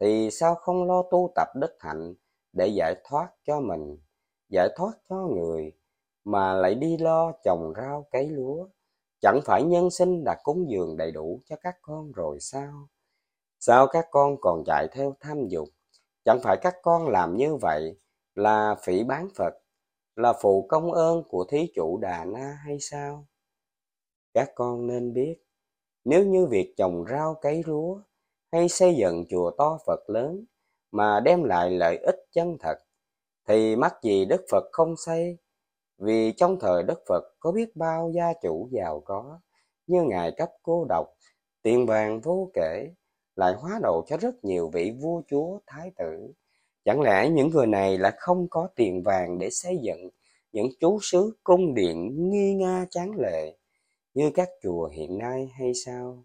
thì 0.00 0.30
sao 0.30 0.54
không 0.54 0.84
lo 0.84 1.02
tu 1.10 1.32
tập 1.34 1.48
đức 1.54 1.76
hạnh 1.78 2.14
để 2.52 2.66
giải 2.66 2.94
thoát 3.04 3.28
cho 3.44 3.60
mình, 3.60 3.98
giải 4.48 4.68
thoát 4.76 4.92
cho 5.08 5.16
người 5.16 5.72
mà 6.24 6.54
lại 6.54 6.74
đi 6.74 6.98
lo 6.98 7.32
trồng 7.44 7.72
rau 7.76 8.06
cấy 8.10 8.28
lúa? 8.28 8.68
Chẳng 9.20 9.40
phải 9.44 9.62
nhân 9.62 9.90
sinh 9.90 10.24
đã 10.24 10.40
cúng 10.42 10.70
dường 10.70 10.96
đầy 10.96 11.12
đủ 11.12 11.40
cho 11.46 11.56
các 11.60 11.76
con 11.82 12.12
rồi 12.12 12.40
sao? 12.40 12.88
Sao 13.60 13.86
các 13.86 14.08
con 14.10 14.36
còn 14.40 14.62
chạy 14.66 14.88
theo 14.92 15.16
tham 15.20 15.48
dục? 15.48 15.68
Chẳng 16.24 16.38
phải 16.42 16.56
các 16.62 16.74
con 16.82 17.08
làm 17.08 17.36
như 17.36 17.56
vậy 17.56 17.98
là 18.34 18.76
phỉ 18.82 19.04
bán 19.04 19.28
phật, 19.36 19.54
là 20.16 20.32
phụ 20.32 20.66
công 20.68 20.92
ơn 20.92 21.22
của 21.28 21.44
thí 21.44 21.72
chủ 21.74 21.98
đà 21.98 22.24
na 22.24 22.58
hay 22.64 22.76
sao? 22.80 23.26
Các 24.34 24.52
con 24.54 24.86
nên 24.86 25.12
biết, 25.12 25.36
nếu 26.04 26.24
như 26.24 26.46
việc 26.46 26.74
trồng 26.76 27.04
rau 27.10 27.34
cấy 27.34 27.62
lúa 27.66 28.00
hay 28.54 28.68
xây 28.68 28.94
dựng 28.94 29.24
chùa 29.28 29.50
to 29.58 29.78
phật 29.86 30.10
lớn 30.10 30.44
mà 30.92 31.20
đem 31.20 31.44
lại 31.44 31.70
lợi 31.70 31.96
ích 31.96 32.16
chân 32.32 32.56
thật 32.60 32.78
thì 33.48 33.76
mắc 33.76 33.94
gì 34.02 34.24
đức 34.24 34.44
phật 34.50 34.64
không 34.72 34.94
xây 34.96 35.38
vì 35.98 36.32
trong 36.32 36.58
thời 36.60 36.82
đất 36.82 36.98
Phật 37.08 37.24
có 37.38 37.52
biết 37.52 37.76
bao 37.76 38.10
gia 38.14 38.32
chủ 38.42 38.68
giàu 38.72 39.02
có, 39.04 39.40
như 39.86 40.02
Ngài 40.02 40.32
cấp 40.32 40.50
cô 40.62 40.86
độc, 40.88 41.06
tiền 41.62 41.86
vàng 41.86 42.20
vô 42.20 42.50
kể, 42.54 42.90
lại 43.36 43.54
hóa 43.54 43.78
độ 43.82 44.04
cho 44.06 44.16
rất 44.16 44.44
nhiều 44.44 44.70
vị 44.72 44.92
vua 45.00 45.22
chúa, 45.26 45.58
thái 45.66 45.90
tử. 45.96 46.32
Chẳng 46.84 47.00
lẽ 47.00 47.28
những 47.30 47.50
người 47.50 47.66
này 47.66 47.98
là 47.98 48.14
không 48.18 48.46
có 48.50 48.68
tiền 48.76 49.02
vàng 49.02 49.38
để 49.38 49.50
xây 49.50 49.78
dựng 49.82 50.08
những 50.52 50.68
chú 50.80 50.98
xứ 51.02 51.36
cung 51.44 51.74
điện 51.74 52.30
nghi 52.30 52.54
nga 52.54 52.86
tráng 52.90 53.12
lệ 53.18 53.56
như 54.14 54.30
các 54.34 54.48
chùa 54.62 54.88
hiện 54.88 55.18
nay 55.18 55.50
hay 55.58 55.72
sao? 55.84 56.24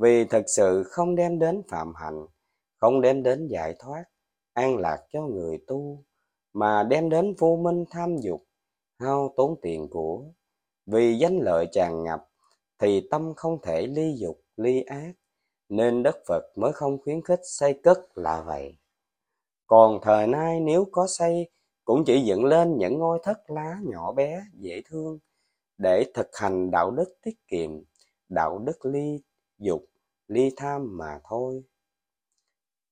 Vì 0.00 0.24
thật 0.24 0.42
sự 0.46 0.82
không 0.82 1.14
đem 1.14 1.38
đến 1.38 1.62
phạm 1.68 1.94
hạnh, 1.94 2.26
không 2.76 3.00
đem 3.00 3.22
đến 3.22 3.48
giải 3.50 3.74
thoát, 3.78 4.04
an 4.52 4.76
lạc 4.76 4.98
cho 5.12 5.22
người 5.22 5.58
tu, 5.66 6.04
mà 6.52 6.82
đem 6.82 7.08
đến 7.08 7.34
vô 7.38 7.56
minh 7.56 7.84
tham 7.90 8.16
dục, 8.16 8.44
hao 8.98 9.34
tốn 9.36 9.58
tiền 9.62 9.88
của 9.90 10.24
vì 10.86 11.18
danh 11.18 11.38
lợi 11.38 11.66
tràn 11.72 12.04
ngập 12.04 12.28
thì 12.78 13.08
tâm 13.10 13.32
không 13.36 13.58
thể 13.62 13.86
ly 13.86 14.14
dục 14.16 14.40
ly 14.56 14.82
ác 14.82 15.12
nên 15.68 16.02
Đức 16.02 16.16
Phật 16.28 16.42
mới 16.56 16.72
không 16.72 16.98
khuyến 17.02 17.22
khích 17.22 17.40
xây 17.42 17.80
cất 17.82 17.98
là 18.14 18.42
vậy. 18.42 18.78
Còn 19.66 19.98
thời 20.02 20.26
nay 20.26 20.60
nếu 20.60 20.86
có 20.92 21.06
xây 21.06 21.50
cũng 21.84 22.04
chỉ 22.06 22.20
dựng 22.20 22.44
lên 22.44 22.78
những 22.78 22.98
ngôi 22.98 23.18
thất 23.22 23.50
lá 23.50 23.78
nhỏ 23.82 24.12
bé 24.12 24.42
dễ 24.54 24.82
thương 24.90 25.18
để 25.78 26.04
thực 26.14 26.36
hành 26.36 26.70
đạo 26.70 26.90
đức 26.90 27.14
tiết 27.22 27.46
kiệm, 27.48 27.70
đạo 28.28 28.58
đức 28.58 28.86
ly 28.86 29.20
dục, 29.58 29.89
ly 30.30 30.50
tham 30.56 30.96
mà 30.96 31.20
thôi. 31.24 31.64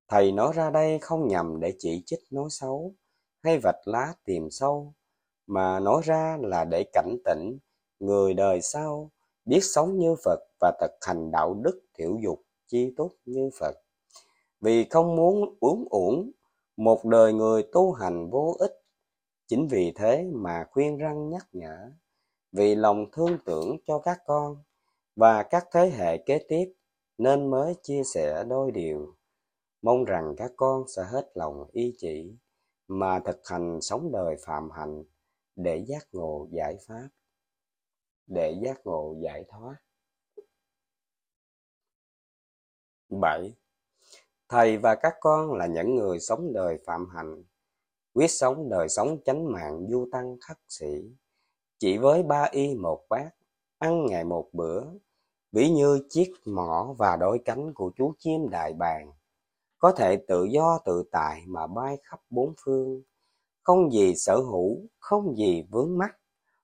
Thầy 0.08 0.32
nói 0.32 0.52
ra 0.54 0.70
đây 0.70 0.98
không 0.98 1.28
nhằm 1.28 1.60
để 1.60 1.74
chỉ 1.78 2.02
trích 2.06 2.20
nói 2.30 2.48
xấu 2.50 2.94
hay 3.42 3.58
vạch 3.58 3.88
lá 3.88 4.14
tìm 4.24 4.50
sâu, 4.50 4.94
mà 5.46 5.80
nói 5.80 6.02
ra 6.04 6.38
là 6.40 6.64
để 6.64 6.84
cảnh 6.92 7.16
tỉnh 7.24 7.58
người 7.98 8.34
đời 8.34 8.60
sau 8.62 9.10
biết 9.44 9.60
sống 9.62 9.98
như 9.98 10.14
Phật 10.24 10.38
và 10.60 10.72
thực 10.80 10.90
hành 11.00 11.30
đạo 11.30 11.54
đức 11.54 11.80
thiểu 11.94 12.16
dục 12.22 12.42
chi 12.66 12.94
túc 12.96 13.12
như 13.24 13.50
Phật. 13.58 13.74
Vì 14.60 14.84
không 14.84 15.16
muốn 15.16 15.56
uống 15.60 15.88
uổng 15.90 16.30
một 16.76 17.04
đời 17.04 17.32
người 17.32 17.62
tu 17.72 17.92
hành 17.92 18.30
vô 18.30 18.56
ích. 18.58 18.72
Chính 19.46 19.68
vì 19.68 19.92
thế 19.96 20.30
mà 20.32 20.64
khuyên 20.70 20.98
răng 20.98 21.28
nhắc 21.28 21.46
nhở, 21.52 21.90
vì 22.52 22.74
lòng 22.74 23.06
thương 23.12 23.38
tưởng 23.44 23.76
cho 23.86 23.98
các 23.98 24.18
con 24.26 24.62
và 25.16 25.42
các 25.42 25.66
thế 25.72 25.90
hệ 25.90 26.18
kế 26.18 26.38
tiếp 26.48 26.72
nên 27.18 27.50
mới 27.50 27.74
chia 27.82 28.02
sẻ 28.04 28.44
đôi 28.48 28.70
điều. 28.70 29.16
Mong 29.82 30.04
rằng 30.04 30.34
các 30.36 30.52
con 30.56 30.84
sẽ 30.96 31.02
hết 31.04 31.30
lòng 31.34 31.70
y 31.72 31.94
chỉ 31.98 32.36
mà 32.88 33.20
thực 33.20 33.40
hành 33.44 33.78
sống 33.80 34.12
đời 34.12 34.36
phạm 34.46 34.70
hạnh 34.70 35.04
để 35.56 35.84
giác 35.88 36.08
ngộ 36.12 36.48
giải 36.50 36.76
pháp, 36.86 37.08
để 38.26 38.60
giác 38.62 38.80
ngộ 38.84 39.16
giải 39.22 39.44
thoát. 39.48 39.76
7. 43.08 43.52
Thầy 44.48 44.78
và 44.78 44.94
các 44.94 45.14
con 45.20 45.52
là 45.52 45.66
những 45.66 45.94
người 45.94 46.20
sống 46.20 46.52
đời 46.52 46.78
phạm 46.86 47.08
hạnh, 47.08 47.42
quyết 48.12 48.30
sống 48.30 48.68
đời 48.68 48.88
sống 48.88 49.18
chánh 49.24 49.52
mạng 49.52 49.86
du 49.90 50.08
tăng 50.12 50.36
khắc 50.40 50.58
sĩ. 50.68 51.16
Chỉ 51.78 51.98
với 51.98 52.22
ba 52.22 52.48
y 52.50 52.74
một 52.74 53.06
bát, 53.08 53.30
ăn 53.78 54.06
ngày 54.06 54.24
một 54.24 54.48
bữa, 54.52 54.84
ví 55.52 55.70
như 55.70 56.00
chiếc 56.08 56.32
mỏ 56.44 56.94
và 56.98 57.16
đôi 57.16 57.40
cánh 57.44 57.74
của 57.74 57.92
chú 57.96 58.14
chim 58.18 58.48
đại 58.50 58.72
bàng, 58.72 59.12
có 59.78 59.92
thể 59.92 60.16
tự 60.28 60.44
do 60.44 60.78
tự 60.84 61.04
tại 61.12 61.42
mà 61.46 61.66
bay 61.66 61.96
khắp 62.02 62.20
bốn 62.30 62.54
phương, 62.64 63.02
không 63.62 63.92
gì 63.92 64.14
sở 64.14 64.36
hữu, 64.36 64.88
không 64.98 65.36
gì 65.36 65.62
vướng 65.70 65.98
mắc, 65.98 66.16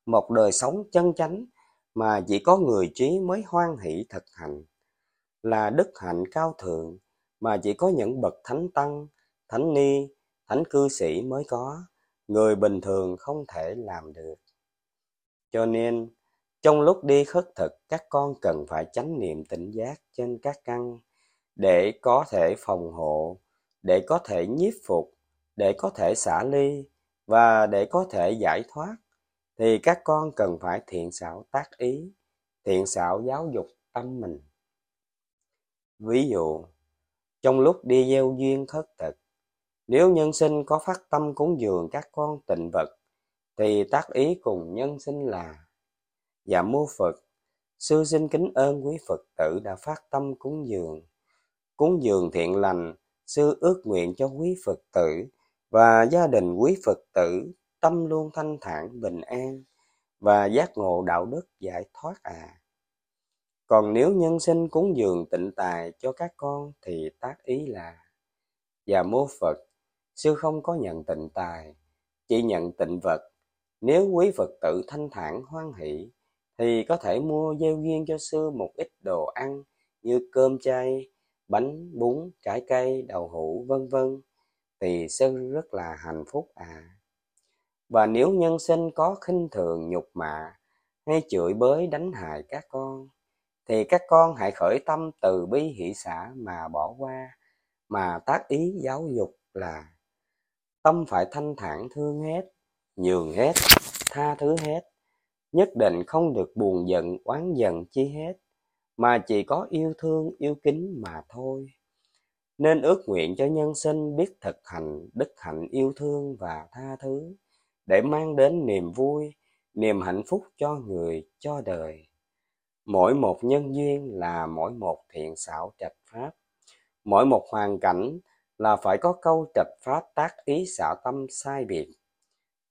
một 0.06 0.30
đời 0.30 0.52
sống 0.52 0.84
chân 0.92 1.14
chánh 1.14 1.46
mà 1.94 2.24
chỉ 2.26 2.38
có 2.38 2.58
người 2.58 2.90
trí 2.94 3.18
mới 3.20 3.42
hoan 3.46 3.76
hỷ 3.78 4.06
thực 4.08 4.24
hành. 4.32 4.64
Là 5.42 5.70
đức 5.70 5.92
hạnh 5.96 6.24
cao 6.30 6.54
thượng 6.58 6.98
mà 7.40 7.56
chỉ 7.62 7.74
có 7.74 7.88
những 7.88 8.20
bậc 8.20 8.34
thánh 8.44 8.68
tăng, 8.74 9.06
thánh 9.48 9.74
ni, 9.74 10.08
thánh 10.48 10.62
cư 10.70 10.88
sĩ 10.88 11.22
mới 11.22 11.44
có, 11.48 11.84
người 12.28 12.56
bình 12.56 12.80
thường 12.80 13.16
không 13.16 13.44
thể 13.48 13.74
làm 13.76 14.12
được. 14.12 14.34
Cho 15.52 15.66
nên, 15.66 16.10
trong 16.64 16.80
lúc 16.80 17.04
đi 17.04 17.24
khất 17.24 17.44
thực, 17.56 17.72
các 17.88 18.04
con 18.08 18.34
cần 18.42 18.66
phải 18.68 18.86
chánh 18.92 19.20
niệm 19.20 19.44
tỉnh 19.44 19.70
giác 19.70 20.00
trên 20.12 20.38
các 20.42 20.60
căn 20.64 20.98
để 21.56 21.92
có 22.02 22.24
thể 22.30 22.54
phòng 22.58 22.92
hộ, 22.92 23.40
để 23.82 24.04
có 24.06 24.18
thể 24.24 24.46
nhiếp 24.46 24.74
phục, 24.86 25.14
để 25.56 25.72
có 25.78 25.90
thể 25.90 26.14
xả 26.14 26.44
ly 26.44 26.84
và 27.26 27.66
để 27.66 27.84
có 27.84 28.06
thể 28.10 28.30
giải 28.30 28.62
thoát 28.68 28.96
thì 29.58 29.78
các 29.78 30.00
con 30.04 30.32
cần 30.32 30.58
phải 30.60 30.80
thiện 30.86 31.12
xảo 31.12 31.44
tác 31.50 31.78
ý, 31.78 32.12
thiện 32.64 32.86
xảo 32.86 33.22
giáo 33.26 33.50
dục 33.54 33.66
tâm 33.92 34.20
mình. 34.20 34.40
Ví 35.98 36.28
dụ, 36.28 36.64
trong 37.42 37.60
lúc 37.60 37.84
đi 37.84 38.10
gieo 38.10 38.36
duyên 38.38 38.66
khất 38.66 38.86
thực, 38.98 39.16
nếu 39.86 40.10
nhân 40.10 40.32
sinh 40.32 40.64
có 40.64 40.78
phát 40.86 41.10
tâm 41.10 41.34
cúng 41.34 41.60
dường 41.60 41.88
các 41.92 42.08
con 42.12 42.40
tịnh 42.46 42.70
vật, 42.72 42.88
thì 43.56 43.84
tác 43.84 44.12
ý 44.12 44.34
cùng 44.34 44.74
nhân 44.74 44.98
sinh 44.98 45.26
là 45.26 45.63
Dạ 46.44 46.62
mô 46.62 46.86
Phật, 46.98 47.24
sư 47.78 48.04
xin 48.04 48.28
kính 48.28 48.52
ơn 48.54 48.86
quý 48.86 48.96
Phật 49.08 49.20
tử 49.36 49.60
đã 49.64 49.76
phát 49.76 50.10
tâm 50.10 50.34
cúng 50.38 50.68
dường. 50.68 51.00
Cúng 51.76 52.02
dường 52.02 52.30
thiện 52.30 52.56
lành, 52.56 52.94
sư 53.26 53.58
ước 53.60 53.82
nguyện 53.84 54.14
cho 54.16 54.26
quý 54.26 54.56
Phật 54.66 54.78
tử 54.92 55.24
và 55.70 56.06
gia 56.10 56.26
đình 56.26 56.54
quý 56.54 56.76
Phật 56.86 56.98
tử 57.12 57.52
tâm 57.80 58.06
luôn 58.06 58.30
thanh 58.32 58.58
thản 58.60 59.00
bình 59.00 59.20
an 59.20 59.62
và 60.20 60.46
giác 60.46 60.70
ngộ 60.74 61.02
đạo 61.02 61.26
đức 61.26 61.48
giải 61.60 61.84
thoát 61.94 62.22
à. 62.22 62.60
Còn 63.66 63.92
nếu 63.92 64.12
nhân 64.12 64.40
sinh 64.40 64.68
cúng 64.68 64.96
dường 64.96 65.26
tịnh 65.30 65.50
tài 65.56 65.92
cho 65.98 66.12
các 66.12 66.32
con 66.36 66.72
thì 66.82 67.10
tác 67.20 67.42
ý 67.42 67.66
là 67.66 67.98
Và 68.86 69.02
mô 69.02 69.28
Phật, 69.40 69.58
sư 70.14 70.34
không 70.34 70.62
có 70.62 70.74
nhận 70.74 71.04
tịnh 71.04 71.28
tài, 71.34 71.74
chỉ 72.28 72.42
nhận 72.42 72.72
tịnh 72.72 73.00
vật. 73.02 73.20
Nếu 73.80 74.08
quý 74.08 74.32
Phật 74.36 74.50
tử 74.60 74.82
thanh 74.88 75.08
thản 75.10 75.42
hoan 75.42 75.72
hỷ, 75.72 76.10
thì 76.58 76.84
có 76.84 76.96
thể 76.96 77.20
mua 77.20 77.54
gieo 77.60 77.76
duyên 77.82 78.04
cho 78.06 78.18
sư 78.18 78.50
một 78.50 78.70
ít 78.76 78.88
đồ 79.00 79.24
ăn 79.24 79.62
như 80.02 80.28
cơm 80.32 80.58
chay, 80.58 81.10
bánh, 81.48 81.98
bún, 81.98 82.30
trái 82.42 82.64
cây, 82.68 83.02
đậu 83.02 83.28
hũ, 83.28 83.64
vân 83.68 83.88
vân 83.88 84.20
thì 84.80 85.08
sư 85.08 85.50
rất 85.52 85.74
là 85.74 85.96
hạnh 85.98 86.24
phúc 86.32 86.50
à. 86.54 86.98
Và 87.88 88.06
nếu 88.06 88.30
nhân 88.30 88.58
sinh 88.58 88.90
có 88.94 89.14
khinh 89.14 89.48
thường 89.50 89.90
nhục 89.90 90.10
mạ 90.14 90.58
hay 91.06 91.22
chửi 91.28 91.54
bới 91.54 91.86
đánh 91.86 92.12
hại 92.12 92.42
các 92.48 92.66
con 92.68 93.08
thì 93.68 93.84
các 93.84 94.02
con 94.08 94.36
hãy 94.36 94.50
khởi 94.50 94.78
tâm 94.86 95.10
từ 95.20 95.46
bi 95.46 95.60
hỷ 95.60 95.94
xã 95.94 96.32
mà 96.36 96.68
bỏ 96.68 96.94
qua 96.98 97.38
mà 97.88 98.18
tác 98.26 98.48
ý 98.48 98.74
giáo 98.84 99.08
dục 99.16 99.36
là 99.54 99.88
tâm 100.82 101.04
phải 101.08 101.26
thanh 101.30 101.54
thản 101.56 101.88
thương 101.94 102.22
hết 102.22 102.42
nhường 102.96 103.32
hết 103.32 103.52
tha 104.10 104.34
thứ 104.34 104.56
hết 104.60 104.80
nhất 105.54 105.76
định 105.76 106.04
không 106.06 106.34
được 106.34 106.56
buồn 106.56 106.88
giận, 106.88 107.18
oán 107.24 107.54
giận 107.54 107.84
chi 107.90 108.08
hết, 108.08 108.32
mà 108.96 109.18
chỉ 109.18 109.42
có 109.42 109.66
yêu 109.70 109.92
thương, 109.98 110.30
yêu 110.38 110.54
kính 110.62 111.02
mà 111.02 111.22
thôi. 111.28 111.66
Nên 112.58 112.82
ước 112.82 113.02
nguyện 113.06 113.34
cho 113.36 113.46
nhân 113.46 113.74
sinh 113.74 114.16
biết 114.16 114.40
thực 114.40 114.56
hành, 114.64 115.08
đức 115.14 115.32
hạnh, 115.36 115.68
yêu 115.70 115.92
thương 115.96 116.36
và 116.36 116.66
tha 116.72 116.96
thứ, 117.00 117.34
để 117.86 118.02
mang 118.02 118.36
đến 118.36 118.66
niềm 118.66 118.92
vui, 118.92 119.34
niềm 119.74 120.00
hạnh 120.00 120.22
phúc 120.28 120.42
cho 120.56 120.74
người, 120.74 121.26
cho 121.38 121.60
đời. 121.60 122.06
Mỗi 122.84 123.14
một 123.14 123.38
nhân 123.42 123.74
duyên 123.74 124.10
là 124.14 124.46
mỗi 124.46 124.72
một 124.72 124.98
thiện 125.12 125.36
xảo 125.36 125.72
trạch 125.78 125.96
pháp. 126.10 126.30
Mỗi 127.04 127.26
một 127.26 127.46
hoàn 127.50 127.80
cảnh 127.80 128.18
là 128.58 128.76
phải 128.76 128.98
có 128.98 129.12
câu 129.22 129.46
trạch 129.54 129.66
pháp 129.82 130.02
tác 130.14 130.44
ý 130.44 130.64
xảo 130.66 130.94
tâm 131.04 131.26
sai 131.30 131.64
biệt 131.64 131.88